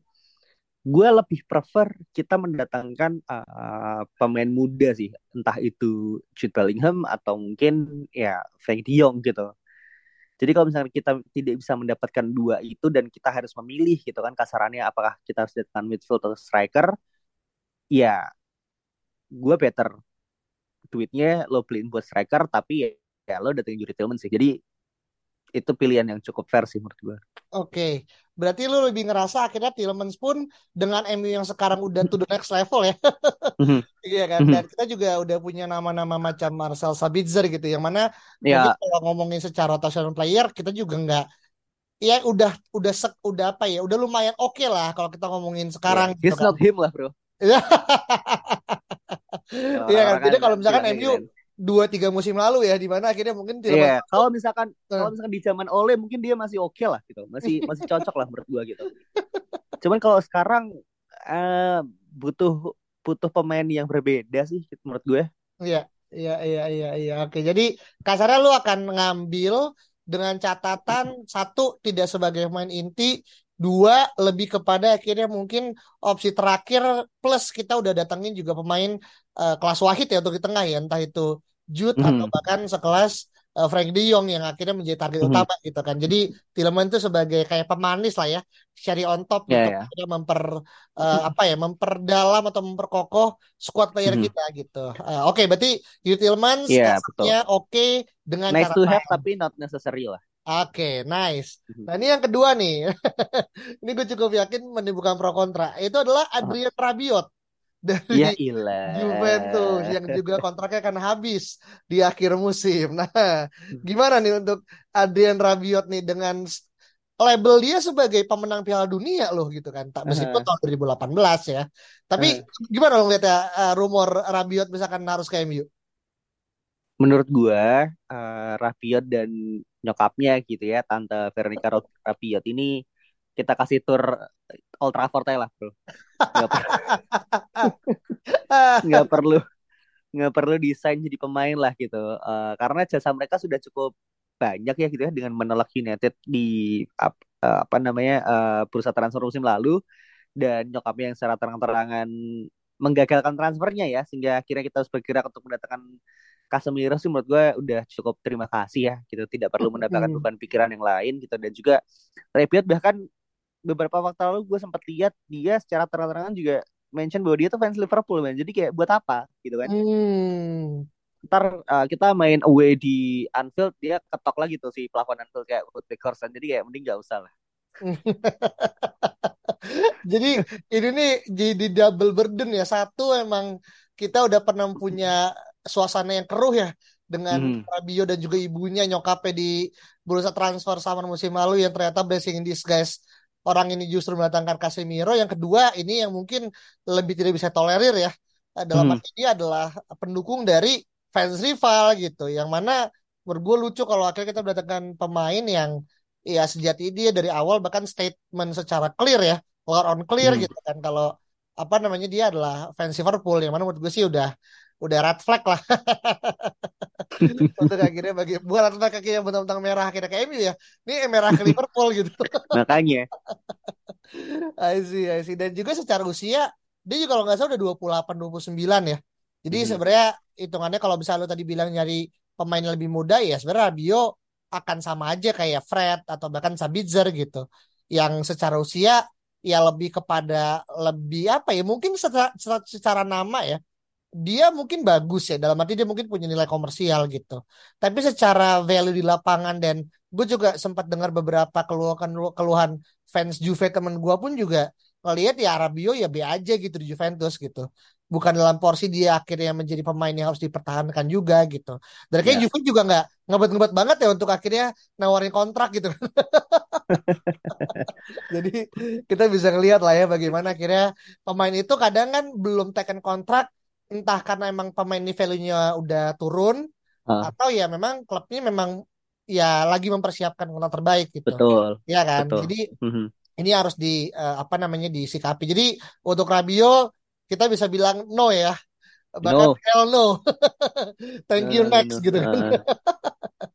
gue 0.81 1.07
lebih 1.13 1.45
prefer 1.45 1.93
kita 2.09 2.41
mendatangkan 2.41 3.21
uh, 3.29 4.01
pemain 4.17 4.49
muda 4.49 4.93
sih 4.97 5.13
entah 5.35 5.57
itu 5.61 6.17
Jude 6.33 6.53
Bellingham 6.53 7.05
atau 7.05 7.37
mungkin 7.37 8.05
ya 8.09 8.41
Frank 8.57 8.81
De 8.89 8.97
gitu 8.97 9.45
jadi 10.41 10.51
kalau 10.57 10.65
misalnya 10.73 10.89
kita 10.89 11.11
tidak 11.37 11.55
bisa 11.61 11.73
mendapatkan 11.77 12.25
dua 12.33 12.57
itu 12.65 12.89
dan 12.89 13.05
kita 13.13 13.29
harus 13.29 13.53
memilih 13.61 14.01
gitu 14.01 14.19
kan 14.25 14.33
kasarannya 14.33 14.81
apakah 14.81 15.13
kita 15.21 15.45
harus 15.45 15.53
datang 15.53 15.85
midfield 15.85 16.17
atau 16.17 16.33
striker, 16.33 16.97
ya 17.89 18.25
gue 19.43 19.55
better 19.63 19.89
duitnya 20.91 21.47
lo 21.51 21.63
beliin 21.67 21.87
buat 21.93 22.03
striker 22.03 22.41
tapi 22.51 22.73
ya, 22.83 22.89
ya 23.29 23.37
lo 23.43 23.49
datengin 23.53 23.79
Juri 23.85 23.93
Tillman 23.97 24.17
sih. 24.19 24.31
Jadi 24.33 24.57
itu 25.51 25.71
pilihan 25.75 26.07
yang 26.07 26.19
cukup 26.23 26.47
fair 26.47 26.65
sih 26.65 26.79
menurut 26.79 26.99
gue. 26.99 27.17
Oke, 27.51 28.07
berarti 28.31 28.65
lu 28.71 28.79
lebih 28.87 29.11
ngerasa 29.11 29.51
akhirnya 29.51 29.75
Tillmans 29.75 30.15
pun 30.15 30.47
dengan 30.71 31.03
MU 31.03 31.27
yang 31.27 31.43
sekarang 31.43 31.83
udah 31.83 32.07
to 32.07 32.15
the 32.15 32.27
next 32.31 32.49
level 32.49 32.87
ya. 32.87 32.95
Mhm. 33.59 33.81
Iya 34.01 34.25
kan, 34.25 34.41
mhm. 34.41 34.49
dan 34.49 34.63
kita 34.65 34.83
juga 34.89 35.09
udah 35.21 35.37
punya 35.37 35.69
nama-nama 35.69 36.17
macam 36.17 36.49
Marcel 36.57 36.97
Sabitzer 36.97 37.45
gitu, 37.45 37.69
yang 37.69 37.85
mana 37.85 38.09
ya. 38.41 38.73
kalau 38.73 39.13
ngomongin 39.13 39.37
secara 39.37 39.77
rotational 39.77 40.17
player 40.17 40.49
kita 40.49 40.73
juga 40.73 40.97
nggak 40.97 41.25
ya 42.01 42.17
udah 42.25 42.49
udah 42.73 42.93
sek, 42.97 43.13
udah 43.21 43.53
apa 43.53 43.69
ya 43.69 43.85
udah 43.85 43.93
lumayan 44.01 44.33
oke 44.41 44.57
okay 44.57 44.65
lah 44.65 44.89
kalau 44.97 45.13
kita 45.13 45.29
ngomongin 45.29 45.69
sekarang 45.69 46.17
yeah, 46.17 46.33
gitu 46.33 46.33
kan. 46.33 46.49
not 46.49 46.57
him 46.57 46.75
lah 46.81 46.89
bro 46.89 47.13
Iya 49.91 50.01
kan, 50.07 50.15
jadi 50.23 50.37
kalau 50.39 50.55
misalkan 50.55 50.83
MU 50.95 51.11
dua 51.61 51.85
tiga 51.85 52.09
musim 52.09 52.33
lalu 52.33 52.65
ya 52.65 52.73
di 52.73 52.89
mana 52.89 53.13
akhirnya 53.13 53.37
mungkin 53.37 53.61
tidak 53.61 53.77
yeah, 53.77 53.99
kalau 54.09 54.33
misalkan 54.33 54.73
uh. 54.73 54.97
kalau 54.97 55.13
misalkan 55.13 55.33
di 55.37 55.41
zaman 55.45 55.67
Ole 55.69 55.93
mungkin 55.93 56.17
dia 56.17 56.33
masih 56.33 56.57
oke 56.57 56.73
okay 56.73 56.89
lah 56.89 57.01
gitu. 57.05 57.29
Masih 57.29 57.61
masih 57.69 57.85
cocok 57.85 58.15
lah 58.17 58.25
menurut 58.25 58.47
gua 58.49 58.61
gitu. 58.65 58.83
Cuman 59.81 60.01
kalau 60.01 60.17
sekarang 60.17 60.73
uh, 61.29 61.85
butuh 62.11 62.73
butuh 63.01 63.29
pemain 63.33 63.65
yang 63.65 63.89
berbeda 63.89 64.45
sih 64.45 64.65
menurut 64.85 65.03
gue 65.05 65.23
iya 65.61 65.89
iya 66.13 66.35
iya 66.45 66.63
iya 66.69 66.89
iya. 66.97 67.13
Oke 67.25 67.41
jadi 67.41 67.75
kasarnya 68.05 68.37
lu 68.41 68.51
akan 68.53 68.79
ngambil 68.93 69.73
dengan 70.05 70.37
catatan 70.37 71.25
satu 71.25 71.81
tidak 71.81 72.09
sebagai 72.09 72.49
pemain 72.49 72.69
inti 72.69 73.21
dua 73.61 74.09
lebih 74.17 74.57
kepada 74.57 74.97
akhirnya 74.97 75.29
mungkin 75.29 75.77
opsi 76.01 76.33
terakhir 76.33 77.05
plus 77.21 77.53
kita 77.53 77.77
udah 77.77 77.93
datangin 77.93 78.33
juga 78.33 78.57
pemain 78.57 78.97
uh, 79.37 79.55
kelas 79.61 79.81
wahid 79.85 80.09
ya 80.09 80.17
untuk 80.17 80.33
di 80.33 80.41
tengah 80.41 80.65
ya 80.65 80.81
entah 80.81 80.97
itu 80.97 81.37
Jude 81.71 81.95
mm 81.95 82.03
-hmm. 82.03 82.11
atau 82.19 82.25
bahkan 82.27 82.59
sekelas 82.67 83.31
uh, 83.55 83.67
Frank 83.71 83.89
De 83.95 84.03
Jong 84.11 84.27
yang 84.27 84.43
akhirnya 84.43 84.75
menjadi 84.75 84.99
target 84.99 85.19
mm 85.23 85.27
-hmm. 85.27 85.35
utama 85.39 85.53
gitu 85.63 85.81
kan. 85.81 85.95
Jadi 85.95 86.19
Tillman 86.51 86.87
itu 86.91 86.99
sebagai 86.99 87.41
kayak 87.47 87.67
pemanis 87.67 88.15
lah 88.19 88.27
ya, 88.27 88.41
cherry 88.75 89.07
on 89.07 89.23
top 89.27 89.47
yeah, 89.47 89.87
untuk 89.87 89.95
yeah. 89.95 90.07
memper 90.07 90.41
uh, 90.99 91.21
apa 91.31 91.41
ya, 91.47 91.55
memperdalam 91.55 92.43
atau 92.47 92.61
memperkokoh 92.63 93.29
squad 93.55 93.95
player 93.95 94.15
mm 94.15 94.19
-hmm. 94.19 94.27
kita 94.27 94.43
gitu. 94.55 94.85
Uh, 94.99 95.27
oke, 95.27 95.39
okay, 95.39 95.45
berarti 95.47 95.79
Jude 96.03 96.19
Tillman 96.19 96.67
yeah, 96.67 96.99
oke 97.47 97.71
okay 97.71 98.03
dengan 98.21 98.51
nice 98.51 98.71
to 98.71 98.83
have 98.87 99.03
tapi 99.07 99.39
not 99.39 99.55
necessary 99.55 100.07
lah. 100.07 100.19
Oke, 100.41 100.73
okay, 100.73 100.95
nice. 101.05 101.61
Nah 101.85 102.01
ini 102.01 102.09
yang 102.09 102.17
kedua 102.25 102.57
nih, 102.57 102.89
ini 103.85 103.89
gue 103.93 104.09
cukup 104.09 104.33
yakin 104.33 104.73
menimbulkan 104.73 105.13
pro 105.13 105.37
kontra. 105.37 105.77
Itu 105.77 106.01
adalah 106.01 106.25
Adrian 106.33 106.73
Rabiot 106.73 107.29
dari 107.81 108.21
ya 108.21 108.29
Juventus 109.01 109.89
yang 109.89 110.05
juga 110.13 110.37
kontraknya 110.37 110.85
akan 110.85 110.97
habis 111.01 111.57
di 111.89 112.05
akhir 112.05 112.37
musim. 112.37 112.93
Nah, 113.01 113.49
gimana 113.81 114.21
nih 114.21 114.37
untuk 114.37 114.61
Adrian 114.93 115.41
Rabiot 115.41 115.89
nih 115.89 116.05
dengan 116.05 116.45
label 117.17 117.55
dia 117.57 117.81
sebagai 117.81 118.21
pemenang 118.29 118.61
Piala 118.61 118.85
Dunia 118.85 119.33
loh 119.33 119.49
gitu 119.49 119.73
kan. 119.73 119.89
Tak 119.89 120.05
meskipun 120.05 120.41
uh. 120.41 120.45
tahun 120.45 120.59
2018 121.09 121.57
ya. 121.57 121.63
Tapi 122.05 122.45
gimana 122.69 123.01
lo 123.01 123.09
ngeliat 123.09 123.25
ya 123.25 123.37
uh, 123.49 123.73
rumor 123.73 124.09
Rabiot 124.13 124.69
misalkan 124.69 125.01
harus 125.09 125.25
ke 125.25 125.41
MU? 125.41 125.65
Menurut 127.01 127.25
gua 127.33 127.89
uh, 127.89 128.53
Rabiot 128.61 129.05
dan 129.09 129.29
nyokapnya 129.81 130.37
gitu 130.45 130.69
ya, 130.69 130.85
tante 130.85 131.33
Veronica 131.33 131.81
Rabiot 132.05 132.45
ini 132.45 132.85
kita 133.33 133.57
kasih 133.57 133.81
tour 133.81 134.29
Old 134.77 134.93
Trafford 134.93 135.25
lah 135.25 135.49
bro 135.55 135.71
nggak 136.21 136.49
perlu 136.51 136.77
nggak 138.87 139.07
perlu 139.09 139.39
nggak 140.11 140.31
perlu 140.35 140.55
desain 140.59 140.99
jadi 140.99 141.17
pemain 141.17 141.55
lah 141.55 141.71
gitu. 141.79 142.19
Uh, 142.19 142.53
karena 142.59 142.83
jasa 142.83 143.15
mereka 143.15 143.39
sudah 143.39 143.57
cukup 143.63 143.95
banyak 144.35 144.75
ya 144.75 144.87
gitu 144.91 145.01
ya 145.07 145.11
dengan 145.13 145.31
menolak 145.31 145.71
United 145.71 146.13
di 146.25 146.81
uh, 146.99 147.13
apa 147.41 147.77
namanya 147.79 148.15
uh, 148.27 148.61
bursa 148.67 148.91
transfer 148.91 149.23
musim 149.23 149.43
lalu. 149.43 149.79
Dan 150.31 150.71
nyokapnya 150.71 151.11
yang 151.11 151.17
secara 151.19 151.35
terang-terangan 151.35 152.07
menggagalkan 152.79 153.35
transfernya 153.35 153.85
ya 153.87 154.01
sehingga 154.07 154.39
akhirnya 154.39 154.63
kita 154.67 154.75
harus 154.83 154.91
bergerak 154.91 155.27
untuk 155.27 155.43
mendatangkan 155.47 155.81
Casemiro 156.51 156.99
sih 156.99 157.07
menurut 157.07 157.27
gue 157.31 157.45
udah 157.63 157.81
cukup 157.87 158.19
terima 158.19 158.47
kasih 158.51 158.81
ya 158.91 158.95
gitu. 159.07 159.23
Tidak 159.27 159.47
perlu 159.47 159.71
mendapatkan 159.75 160.11
beban 160.11 160.35
pikiran 160.35 160.67
yang 160.75 160.83
lain 160.83 161.23
gitu. 161.23 161.35
Dan 161.39 161.51
juga 161.55 161.79
Rabiot 162.35 162.67
bahkan 162.67 162.99
beberapa 163.61 164.01
waktu 164.01 164.21
lalu 164.25 164.41
gue 164.49 164.59
sempat 164.59 164.81
lihat 164.89 165.13
dia 165.29 165.61
secara 165.61 165.85
terang-terangan 165.85 166.33
juga 166.33 166.65
mention 166.91 167.23
bahwa 167.23 167.37
dia 167.39 167.47
tuh 167.47 167.59
fans 167.61 167.79
Liverpool 167.79 168.19
man. 168.19 168.35
Jadi 168.35 168.51
kayak 168.51 168.71
buat 168.75 168.89
apa 168.91 169.25
gitu 169.41 169.55
kan. 169.57 169.69
Hmm. 169.71 170.85
Ntar 171.21 171.43
uh, 171.63 171.85
kita 171.87 172.11
main 172.17 172.41
away 172.43 172.75
di 172.75 173.29
Anfield 173.31 173.77
dia 173.79 174.01
ketok 174.11 174.37
lagi 174.37 174.55
tuh 174.59 174.73
si 174.73 174.91
plafon 174.91 175.21
Anfield 175.21 175.47
kayak 175.47 175.63
Woodbeck 175.71 176.01
Horse 176.03 176.27
jadi 176.27 176.47
kayak 176.57 176.63
mending 176.67 176.83
gak 176.91 176.99
usah 176.99 177.23
lah. 177.23 177.33
jadi 180.11 180.43
ini 180.67 180.89
nih 180.91 181.11
jadi 181.31 181.65
double 181.71 182.11
burden 182.11 182.51
ya. 182.51 182.67
Satu 182.67 183.15
emang 183.15 183.61
kita 183.95 184.27
udah 184.27 184.43
pernah 184.43 184.67
punya 184.75 185.31
suasana 185.61 186.17
yang 186.17 186.27
keruh 186.27 186.57
ya 186.57 186.69
dengan 187.11 187.61
mm. 187.61 187.67
Rabio 187.67 188.03
dan 188.07 188.17
juga 188.17 188.39
ibunya 188.39 188.87
nyokapnya 188.87 189.33
di 189.35 189.51
bursa 190.01 190.31
transfer 190.31 190.79
sama 190.79 191.03
musim 191.03 191.35
lalu 191.35 191.61
yang 191.61 191.75
ternyata 191.75 192.01
blessing 192.01 192.39
in 192.39 192.45
disguise 192.47 193.03
orang 193.47 193.67
ini 193.73 193.89
justru 193.89 194.13
mendatangkan 194.17 194.57
Casemiro. 194.61 195.13
Yang 195.17 195.37
kedua 195.37 195.73
ini 195.77 196.05
yang 196.05 196.11
mungkin 196.13 196.51
lebih 196.85 197.13
tidak 197.17 197.33
bisa 197.37 197.49
tolerir 197.49 197.95
ya 197.97 198.11
dalam 198.67 198.99
hmm. 198.99 199.09
ini 199.15 199.23
adalah 199.23 199.71
pendukung 199.97 200.43
dari 200.43 200.83
fans 201.13 201.39
rival 201.39 201.95
gitu. 201.97 202.27
Yang 202.27 202.49
mana 202.51 202.71
menurut 203.25 203.41
gue 203.41 203.55
lucu 203.67 203.83
kalau 203.85 204.05
akhirnya 204.09 204.33
kita 204.33 204.41
mendatangkan 204.43 204.83
pemain 204.97 205.45
yang 205.45 205.71
ya 206.21 206.45
sejati 206.45 206.93
dia 206.93 207.09
dari 207.09 207.29
awal 207.29 207.57
bahkan 207.63 207.85
statement 207.85 208.51
secara 208.53 208.93
clear 208.93 209.21
ya, 209.21 209.35
keluar 209.65 209.83
on 209.91 210.01
clear 210.05 210.33
hmm. 210.35 210.41
gitu 210.45 210.57
kan 210.67 210.77
kalau 210.81 211.15
apa 211.51 211.75
namanya 211.83 212.07
dia 212.07 212.23
adalah 212.31 212.71
fans 212.77 212.95
Liverpool 212.97 213.37
yang 213.43 213.51
mana 213.53 213.63
menurut 213.67 213.81
gue 213.83 213.91
sih 213.91 214.07
udah 214.07 214.33
udah 214.81 214.99
red 215.05 215.19
flag 215.25 215.43
lah 215.45 215.61
untuk 217.61 217.77
akhirnya 217.79 218.13
bagi 218.19 218.33
buat 218.41 218.61
red 218.71 218.75
flag 218.79 218.91
kaki 218.99 219.09
yang 219.19 219.23
bentang 219.27 219.59
merah 219.63 219.85
akhirnya 219.89 220.09
kayak 220.11 220.23
MU 220.29 220.39
ya 220.49 220.53
ini 220.87 220.93
merah 221.11 221.31
ke 221.37 221.41
Liverpool 221.45 221.87
gitu 221.97 222.11
makanya 222.53 223.07
I 224.59 224.81
see 224.83 225.05
I 225.09 225.21
see 225.25 225.35
dan 225.39 225.51
juga 225.55 225.71
secara 225.77 226.03
usia 226.07 226.49
dia 226.81 226.97
juga 226.97 227.13
kalau 227.17 227.23
nggak 227.27 227.37
salah 227.37 227.49
udah 227.53 227.61
28 227.61 228.15
29 228.17 228.81
ya. 228.89 228.97
Jadi 229.45 229.57
Mhm. 229.57 229.69
sebenarnya 229.69 230.05
hitungannya 230.37 230.79
kalau 230.81 230.95
misalnya 230.97 231.25
lo 231.25 231.29
tadi 231.29 231.43
bilang 231.45 231.69
nyari 231.73 232.09
pemain 232.37 232.61
yang 232.61 232.73
lebih 232.77 232.89
muda 232.89 233.21
ya 233.21 233.37
sebenarnya 233.37 233.69
Rabiot 233.73 234.09
akan 234.51 234.77
sama 234.83 235.13
aja 235.13 235.29
kayak 235.31 235.61
Fred 235.65 235.99
atau 236.09 236.27
bahkan 236.33 236.53
Sabitzer 236.57 237.07
gitu. 237.13 237.45
Yang 237.89 238.33
secara 238.33 238.57
usia 238.57 239.05
ya 239.41 239.57
lebih 239.65 239.89
kepada 240.01 240.61
lebih 240.85 241.25
apa 241.33 241.49
ya 241.57 241.65
mungkin 241.65 241.97
secara, 241.97 242.29
secara, 242.37 242.61
secara 242.65 243.01
nama 243.05 243.41
ya 243.45 243.57
dia 244.11 244.51
mungkin 244.51 244.83
bagus 244.83 245.31
ya 245.31 245.39
dalam 245.39 245.55
arti 245.63 245.79
dia 245.79 245.87
mungkin 245.87 246.11
punya 246.11 246.27
nilai 246.27 246.43
komersial 246.47 247.07
gitu. 247.07 247.43
Tapi 247.79 247.99
secara 248.03 248.59
value 248.67 248.95
di 248.99 249.03
lapangan 249.03 249.55
dan 249.63 249.87
gue 250.11 250.25
juga 250.27 250.59
sempat 250.59 250.91
dengar 250.91 251.09
beberapa 251.15 251.63
keluhan 251.63 252.11
keluhan 252.35 252.71
fans 253.07 253.39
Juve 253.39 253.71
temen 253.71 253.95
gue 254.03 254.15
pun 254.19 254.35
juga 254.35 254.71
ngelihat 255.01 255.35
ya 255.39 255.51
Rabiot 255.57 255.95
ya 255.97 256.07
B 256.11 256.19
aja 256.21 256.53
gitu 256.59 256.75
di 256.81 256.91
Juventus 256.91 257.39
gitu. 257.39 257.71
Bukan 258.11 258.35
dalam 258.35 258.59
porsi 258.59 258.91
dia 258.91 259.15
akhirnya 259.15 259.55
menjadi 259.55 259.87
pemain 259.87 260.11
yang 260.11 260.35
harus 260.35 260.43
dipertahankan 260.43 261.07
juga 261.07 261.47
gitu. 261.47 261.79
Dan 262.11 262.19
kayak 262.27 262.37
Ya. 262.37 262.41
Juve 262.43 262.59
juga 262.67 262.81
nggak 262.83 263.03
ngebet-ngebet 263.31 263.71
banget 263.71 263.97
ya 264.03 264.07
untuk 264.11 264.29
akhirnya 264.35 264.65
nawarin 264.99 265.31
kontrak 265.31 265.71
gitu. 265.71 265.87
Jadi 268.33 268.49
kita 269.09 269.23
bisa 269.33 269.47
ngelihat 269.53 269.79
lah 269.85 269.93
ya 269.99 270.05
bagaimana 270.13 270.47
akhirnya 270.55 270.83
pemain 271.25 271.53
itu 271.55 271.73
kadang 271.83 272.07
kan 272.15 272.25
belum 272.43 272.67
taken 272.75 272.99
kontrak 273.05 273.45
entah 273.93 274.19
karena 274.27 274.45
emang 274.53 274.67
pemain 274.77 275.01
ini 275.03 275.13
value-nya 275.19 275.55
udah 275.81 276.01
turun 276.19 276.57
Ah, 277.05 277.23
atau 277.25 277.47
ya 277.57 277.63
memang 277.73 277.93
klubnya 278.07 278.39
memang 278.49 278.69
ya 279.37 279.43
lagi 279.71 279.87
mempersiapkan 279.95 280.47
kontrak 280.53 280.73
terbaik 280.75 281.07
gitu. 281.17 281.29
betul, 281.29 281.81
Ya 281.91 281.99
kan? 282.09 282.25
betul. 282.29 282.41
Jadi 282.41 282.55
Mhm. 282.81 283.05
ini 283.39 283.49
harus 283.59 283.75
di 283.83 283.87
eh, 284.21 284.35
apa 284.43 284.55
namanya 284.63 284.87
disikapi. 284.97 285.43
Jadi 285.51 285.63
untuk 286.09 286.27
Rabiot 286.33 286.85
kita 287.31 287.45
bisa 287.53 287.65
bilang 287.75 287.97
no 288.17 288.23
ya. 288.41 288.53
Bahkan 289.25 289.49
No, 289.49 289.55
hell 289.65 289.83
no. 289.93 289.99
Thank 291.29 291.45
no, 291.45 291.53
you 291.55 291.61
next 291.73 291.97
no. 291.99 292.05
gitu 292.05 292.17
kan. 292.25 292.37
Ah. 292.53 292.65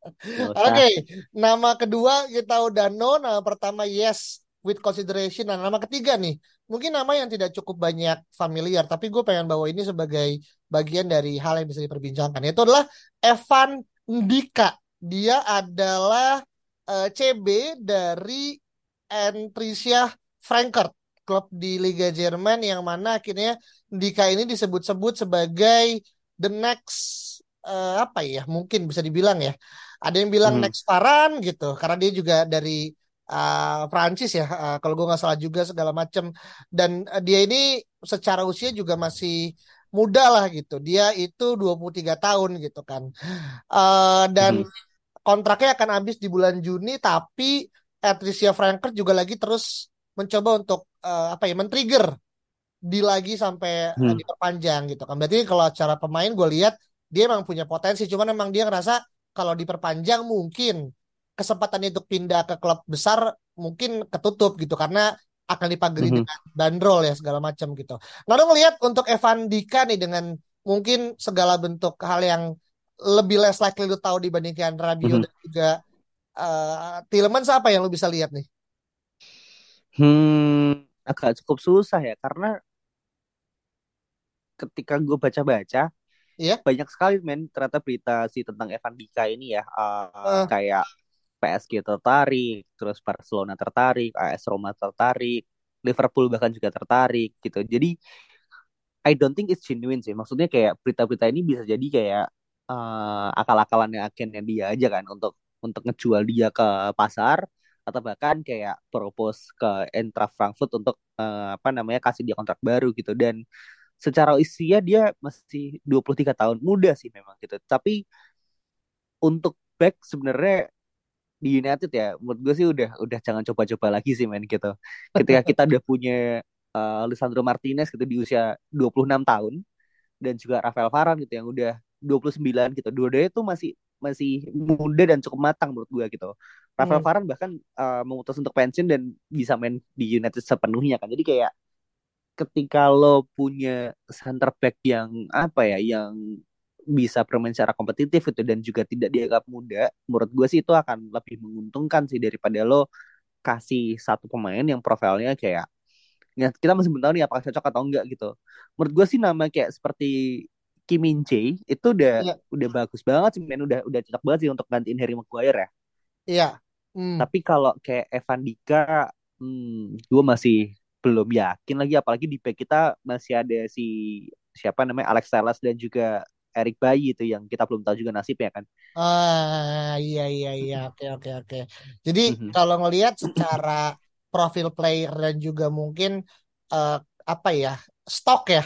Oke, 0.57 0.87
nama 1.33 1.69
kedua 1.79 2.27
kita 2.29 2.53
udah 2.67 2.85
no, 2.91 3.17
nama 3.21 3.39
pertama 3.45 3.83
yes 3.87 4.41
with 4.65 4.79
consideration. 4.81 5.47
Nah, 5.49 5.57
nama 5.61 5.77
ketiga 5.83 6.17
nih, 6.19 6.35
mungkin 6.71 6.91
nama 6.95 7.11
yang 7.15 7.27
tidak 7.31 7.51
cukup 7.57 7.75
banyak 7.85 8.17
familiar, 8.35 8.83
tapi 8.87 9.07
gue 9.13 9.23
pengen 9.23 9.47
bawa 9.47 9.65
ini 9.71 9.81
sebagai 9.87 10.39
bagian 10.67 11.07
dari 11.07 11.39
hal 11.39 11.59
yang 11.63 11.67
bisa 11.71 11.81
diperbincangkan. 11.83 12.41
Itu 12.43 12.67
adalah 12.67 12.85
Evan 13.23 13.81
Ndika. 14.07 14.75
Dia 14.99 15.43
adalah 15.47 16.43
eh, 16.89 17.07
CB 17.15 17.47
dari 17.79 18.55
Entricia 19.07 20.11
Frankfurt, 20.43 20.91
klub 21.23 21.47
di 21.51 21.79
Liga 21.79 22.11
Jerman 22.11 22.59
yang 22.63 22.83
mana 22.83 23.19
akhirnya 23.19 23.55
Ndika 23.91 24.27
ini 24.31 24.43
disebut-sebut 24.47 25.13
sebagai 25.23 26.03
the 26.39 26.49
next 26.51 26.99
eh, 27.67 27.95
apa 28.03 28.19
ya, 28.23 28.43
mungkin 28.47 28.87
bisa 28.89 28.99
dibilang 29.03 29.39
ya 29.43 29.55
ada 29.97 30.15
yang 30.21 30.29
bilang 30.29 30.59
Mhm. 30.59 30.61
next 30.61 30.85
Varane 30.85 31.41
gitu 31.41 31.73
karena 31.79 31.95
dia 31.97 32.11
juga 32.13 32.35
dari 32.45 32.93
uh, 33.31 33.87
Prancis 33.91 34.31
ya 34.39 34.45
uh, 34.47 34.75
kalau 34.81 34.93
gue 34.97 35.05
nggak 35.09 35.21
salah 35.21 35.39
juga 35.45 35.61
segala 35.69 35.91
macam 36.01 36.31
dan 36.77 37.03
uh, 37.09 37.21
dia 37.23 37.39
ini 37.45 37.81
secara 38.03 38.41
usia 38.47 38.69
juga 38.79 38.93
masih 39.05 39.53
muda 39.97 40.21
lah 40.33 40.45
gitu. 40.51 40.77
Dia 40.87 41.15
itu 41.15 41.43
23 41.61 42.15
tahun 42.19 42.59
gitu 42.63 42.81
kan. 42.89 43.03
Uh, 43.71 44.25
dan 44.35 44.53
Mhm. 44.63 44.71
kontraknya 45.27 45.69
akan 45.75 45.89
habis 46.01 46.15
di 46.23 46.27
bulan 46.31 46.55
Juni 46.65 46.99
tapi 47.01 47.67
Patricia 48.03 48.51
Frankfurt 48.57 48.93
juga 48.95 49.13
lagi 49.19 49.35
terus 49.41 49.89
mencoba 50.17 50.49
untuk 50.61 50.79
uh, 51.05 51.35
apa 51.35 51.43
ya 51.49 51.55
men-trigger 51.59 52.05
di 52.77 52.99
lagi 53.01 53.33
sampai 53.35 53.71
Hmm. 53.97 54.17
diperpanjang 54.19 54.81
gitu 54.93 55.03
kan. 55.07 55.15
Berarti 55.19 55.37
kalau 55.49 55.65
cara 55.73 55.95
pemain 55.97 56.29
gue 56.31 56.47
lihat 56.55 56.73
dia 57.09 57.25
emang 57.29 57.43
punya 57.47 57.65
potensi 57.65 58.03
cuman 58.11 58.27
emang 58.35 58.49
dia 58.53 58.63
ngerasa 58.67 58.93
kalau 59.33 59.53
diperpanjang 59.57 60.21
mungkin 60.27 60.91
kesempatan 61.39 61.81
untuk 61.89 62.05
pindah 62.11 62.41
ke 62.49 62.55
klub 62.61 62.79
besar 62.93 63.19
mungkin 63.63 63.91
ketutup 64.11 64.51
gitu 64.61 64.73
karena 64.83 65.13
akan 65.47 65.67
dipagari 65.73 66.09
Mhm. 66.09 66.15
dengan 66.17 66.39
bandrol 66.59 67.01
ya 67.07 67.13
segala 67.19 67.39
macam 67.39 67.67
gitu. 67.79 67.95
Lalu 68.29 68.41
ngelihat 68.51 68.73
untuk 68.83 69.05
Evan 69.07 69.47
Dika 69.51 69.87
nih 69.87 69.97
dengan 70.03 70.35
mungkin 70.67 71.15
segala 71.15 71.55
bentuk 71.63 71.95
hal 72.03 72.19
yang 72.31 72.43
lebih 72.99 73.37
less 73.39 73.61
likely 73.63 73.85
lu 73.87 73.95
tahu 74.01 74.17
dibandingkan 74.25 74.73
Rabiot 74.75 75.19
Mhm. 75.19 75.23
dan 75.23 75.33
juga 75.45 75.67
uh, 76.39 76.97
Tielemans 77.11 77.49
apa 77.51 77.67
yang 77.73 77.81
lu 77.85 77.91
bisa 77.93 78.07
lihat 78.11 78.31
nih? 78.35 78.45
Hmm, 79.97 80.85
agak 81.09 81.41
cukup 81.41 81.57
susah 81.65 81.99
ya 82.05 82.13
karena 82.23 82.61
ketika 84.57 84.97
gue 85.01 85.17
baca-baca 85.17 85.81
Iya. 86.37 86.63
banyak 86.65 86.87
sekali 86.93 87.15
men 87.23 87.47
ternyata 87.53 87.79
berita 87.81 88.27
si 88.33 88.43
tentang 88.45 88.69
Evan 88.73 88.95
Dika 88.99 89.25
ini 89.29 89.55
ya 89.57 89.63
Eh, 90.23 90.29
uh, 90.29 90.43
kayak 90.51 90.85
PSG 91.41 91.73
tertarik, 91.87 92.65
terus 92.77 92.97
Barcelona 93.07 93.53
tertarik, 93.61 94.11
AS 94.21 94.43
Roma 94.51 94.71
tertarik, 94.81 95.41
Liverpool 95.85 96.25
bahkan 96.33 96.51
juga 96.57 96.69
tertarik 96.77 97.29
gitu. 97.45 97.59
Jadi 97.73 97.87
I 99.07 99.13
don't 99.15 99.33
think 99.37 99.49
it's 99.53 99.63
genuine 99.63 100.01
sih. 100.05 100.13
Maksudnya 100.19 100.47
kayak 100.51 100.71
berita-berita 100.83 101.25
ini 101.31 101.39
bisa 101.49 101.63
jadi 101.63 101.85
kayak 101.95 102.25
uh, 102.71 103.29
akal-akalannya 103.39 103.99
agennya 104.07 104.41
dia 104.49 104.63
aja 104.73 104.87
kan 104.95 105.03
untuk 105.07 105.33
untuk 105.63 105.81
ngejual 105.87 106.21
dia 106.27 106.47
ke 106.57 106.65
pasar 106.99 107.39
atau 107.87 108.01
bahkan 108.03 108.43
kayak 108.43 108.75
propose 108.91 109.47
ke 109.55 109.87
Eintracht 109.95 110.35
Frankfurt 110.35 110.71
untuk 110.75 110.95
uh, 111.19 111.55
apa 111.55 111.69
namanya 111.71 112.03
kasih 112.03 112.23
dia 112.27 112.35
kontrak 112.35 112.59
baru 112.59 112.91
gitu 112.91 113.15
dan 113.15 113.47
secara 113.97 114.35
usia 114.37 114.77
dia 114.83 115.15
masih 115.25 115.79
23 115.87 116.33
tahun 116.37 116.59
muda 116.61 116.91
sih 116.99 117.09
memang 117.17 117.35
gitu. 117.43 117.55
Tapi 117.65 118.03
untuk 119.21 119.57
back 119.77 120.01
sebenarnya 120.05 120.69
di 121.37 121.61
United 121.61 121.89
ya 121.93 122.17
menurut 122.17 122.39
gue 122.41 122.53
sih 122.57 122.65
udah 122.65 122.97
udah 122.97 123.19
jangan 123.21 123.43
coba-coba 123.45 124.01
lagi 124.01 124.11
sih 124.17 124.25
men 124.25 124.43
gitu. 124.45 124.73
Ketika 125.13 125.41
kita 125.45 125.61
udah 125.69 125.81
punya 125.85 126.41
uh, 126.73 127.03
Lisandro 127.09 127.41
Martinez 127.45 127.87
gitu 127.93 128.05
di 128.05 128.17
usia 128.21 128.57
26 128.73 129.21
tahun 129.21 129.53
dan 130.17 130.33
juga 130.37 130.57
Rafael 130.65 130.89
Varane 130.89 131.19
gitu 131.25 131.33
yang 131.37 131.47
udah 131.49 131.73
29 132.01 132.77
gitu. 132.77 132.89
Dua-duanya 132.89 133.29
tuh 133.33 133.45
masih 133.45 133.71
masih 133.97 134.45
muda 134.53 135.03
dan 135.09 135.19
cukup 135.21 135.39
matang 135.53 135.73
menurut 135.73 135.89
gue 135.89 136.05
gitu. 136.13 136.29
Rafael 136.77 137.01
hmm, 137.01 137.07
Varane 137.07 137.25
bahkan 137.29 137.51
uh, 137.77 138.03
memutus 138.05 138.37
untuk 138.37 138.53
pensiun 138.53 138.85
dan 138.89 139.01
bisa 139.29 139.57
main 139.57 139.81
di 139.97 140.05
United 140.17 140.41
sepenuhnya 140.41 141.01
kan. 141.01 141.09
Jadi 141.09 141.25
kayak 141.25 141.51
ketika 142.37 142.93
lo 142.93 143.25
punya 143.33 143.97
center 144.13 144.53
back 144.61 144.77
yang 144.85 145.09
apa 145.33 145.65
ya 145.65 145.97
yang 145.97 146.13
bisa 146.87 147.21
bermain 147.27 147.51
secara 147.55 147.75
kompetitif 147.75 148.21
itu 148.31 148.41
dan 148.47 148.59
juga 148.63 148.81
tidak 148.87 149.09
dianggap 149.13 149.43
muda, 149.47 149.91
menurut 150.07 150.29
gue 150.31 150.47
sih 150.51 150.59
itu 150.63 150.71
akan 150.71 151.11
lebih 151.11 151.35
menguntungkan 151.43 152.07
sih 152.09 152.19
daripada 152.19 152.63
lo 152.63 152.87
kasih 153.45 153.99
satu 153.99 154.25
pemain 154.31 154.63
yang 154.63 154.81
profilnya 154.83 155.35
kayak 155.39 155.67
ya 156.37 156.47
kita 156.53 156.73
masih 156.77 156.89
belum 156.93 157.03
tahu 157.05 157.13
nih 157.17 157.23
apakah 157.25 157.43
cocok 157.49 157.65
atau 157.69 157.81
enggak 157.85 158.03
gitu. 158.13 158.25
Menurut 158.77 158.93
gue 158.97 159.05
sih 159.11 159.19
nama 159.21 159.43
kayak 159.49 159.69
seperti 159.77 160.05
Kim 160.87 161.01
Min 161.03 161.19
Jae 161.27 161.59
itu 161.67 161.87
udah 161.95 162.23
iya, 162.23 162.33
udah 162.55 162.69
bagus 162.71 163.01
banget 163.03 163.31
sih 163.37 163.43
men 163.43 163.61
udah 163.67 163.83
udah 163.89 163.99
cocok 164.05 164.21
banget 164.25 164.39
sih 164.47 164.49
untuk 164.53 164.67
gantiin 164.71 164.97
Harry 165.01 165.15
Maguire 165.19 165.57
ya. 165.65 165.69
iya, 166.27 166.59
hmm, 166.95 167.17
Tapi 167.19 167.37
kalau 167.41 167.73
kayak 167.81 168.05
Evan 168.13 168.41
Dika, 168.45 169.09
hmm, 169.41 169.97
gue 170.05 170.23
masih 170.23 170.55
belum 171.01 171.27
yakin 171.33 171.75
lagi. 171.81 171.93
Apalagi 171.97 172.25
di 172.29 172.37
back 172.37 172.57
kita 172.61 172.93
masih 173.01 173.33
ada 173.41 173.65
si 173.69 173.83
siapa 174.53 174.85
namanya 174.85 175.09
Alex 175.13 175.29
Telles 175.29 175.57
dan 175.61 175.75
juga 175.77 176.25
Eric 176.59 176.75
Bayi 176.83 177.13
itu 177.13 177.23
yang 177.33 177.43
kita 177.51 177.63
belum 177.69 177.81
tahu 177.85 177.95
juga 178.01 178.11
nasibnya 178.17 178.49
kan. 178.55 178.63
ah 178.97 179.93
iya 180.05 180.21
iya 180.35 180.49
iya, 180.61 180.75
oke 180.87 181.03
oke 181.13 181.29
oke. 181.39 181.55
Jadi 182.07 182.21
Mhm. 182.25 182.53
kalau 182.53 182.75
ngelihat 182.81 183.13
secara 183.25 183.69
profil 184.31 184.67
player 184.77 185.11
dan 185.23 185.35
juga 185.45 185.65
mungkin 185.79 186.11
eh, 186.73 186.91
apa 187.33 187.49
ya 187.63 187.69
stok 188.15 188.41
ya 188.55 188.61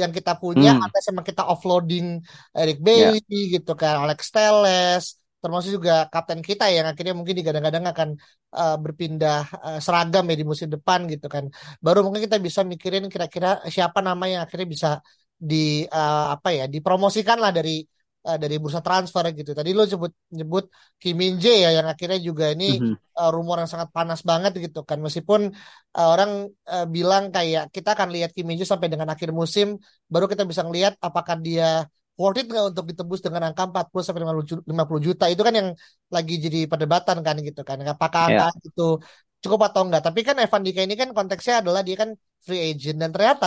yang 0.00 0.10
kita 0.16 0.30
punya 0.42 0.68
Hmm, 0.72 0.82
ada 0.84 0.98
sama 1.06 1.20
kita 1.28 1.42
offloading 1.52 2.06
Eric 2.58 2.76
ya. 2.94 3.18
Bailey 3.26 3.36
gitu 3.54 3.70
kan 3.80 3.94
Alex 4.04 4.20
Telles 4.34 5.04
termasuk 5.42 5.70
juga 5.76 5.92
kapten 6.12 6.40
kita 6.48 6.64
yang 6.76 6.86
akhirnya 6.90 7.14
mungkin 7.18 7.34
digadang-gadang 7.38 7.84
akan 7.92 8.08
eh, 8.58 8.74
berpindah 8.84 9.36
eh, 9.66 9.78
seragam 9.84 10.24
ya 10.30 10.34
di 10.40 10.44
musim 10.50 10.68
depan 10.74 11.00
gitu 11.12 11.26
kan 11.34 11.44
baru 11.84 11.98
mungkin 12.04 12.22
kita 12.26 12.38
bisa 12.46 12.60
mikirin 12.72 13.04
kira-kira 13.12 13.48
siapa 13.74 13.98
nama 14.08 14.24
yang 14.32 14.40
akhirnya 14.44 14.68
bisa 14.74 14.88
di 15.50 15.56
eh, 15.96 16.24
apa 16.34 16.48
ya 16.58 16.64
dipromosikan 16.74 17.38
lah 17.42 17.50
dari 17.58 17.70
eh, 18.28 18.38
dari 18.42 18.54
bursa 18.62 18.80
transfer 18.86 19.24
gitu. 19.38 19.50
Tadi 19.58 19.70
lo 19.78 19.82
sebut 19.92 20.12
nyebut 20.38 20.64
Kim 21.00 21.14
Min 21.20 21.32
Jae 21.42 21.56
ya 21.64 21.70
yang 21.78 21.86
akhirnya 21.92 22.18
juga 22.28 22.44
ini 22.54 22.64
Mhm. 22.78 22.94
eh, 23.18 23.30
rumor 23.34 23.56
yang 23.60 23.70
sangat 23.72 23.88
panas 23.96 24.20
banget 24.30 24.52
gitu 24.64 24.78
kan. 24.88 24.98
Meskipun 25.04 25.40
eh, 25.98 26.08
orang 26.12 26.30
eh, 26.72 26.86
bilang 26.94 27.24
kayak 27.34 27.62
kita 27.74 27.88
akan 27.96 28.08
lihat 28.14 28.30
Kim 28.34 28.44
Min 28.48 28.56
Jae 28.60 28.68
sampai 28.72 28.88
dengan 28.92 29.08
akhir 29.14 29.30
musim 29.40 29.66
baru 30.12 30.26
kita 30.32 30.42
bisa 30.50 30.62
ngelihat 30.66 30.94
apakah 31.06 31.36
dia 31.46 31.66
worth 32.20 32.38
it 32.40 32.46
nggak 32.50 32.64
untuk 32.70 32.84
ditebus 32.90 33.20
dengan 33.24 33.42
angka 33.50 33.62
40 33.68 34.04
sampai 34.06 34.20
50 34.22 34.46
ju- 34.50 34.64
50 34.70 35.02
juta. 35.08 35.24
Itu 35.32 35.42
kan 35.46 35.54
yang 35.58 35.68
lagi 36.14 36.34
jadi 36.44 36.58
perdebatan 36.70 37.18
kan 37.26 37.36
gitu 37.48 37.60
kan. 37.68 37.76
Apakah 37.94 38.20
angka 38.30 38.46
Ya. 38.54 38.66
itu 38.68 38.82
cukup 39.42 39.60
atau 39.68 39.80
enggak 39.86 40.02
tapi 40.06 40.20
kan 40.22 40.36
Evan 40.38 40.62
Dika 40.66 40.80
ini 40.86 40.94
kan 40.94 41.08
konteksnya 41.16 41.54
adalah 41.66 41.80
dia 41.86 41.96
kan 42.02 42.10
free 42.46 42.60
agent. 42.70 42.96
Dan 43.02 43.10
ternyata 43.14 43.46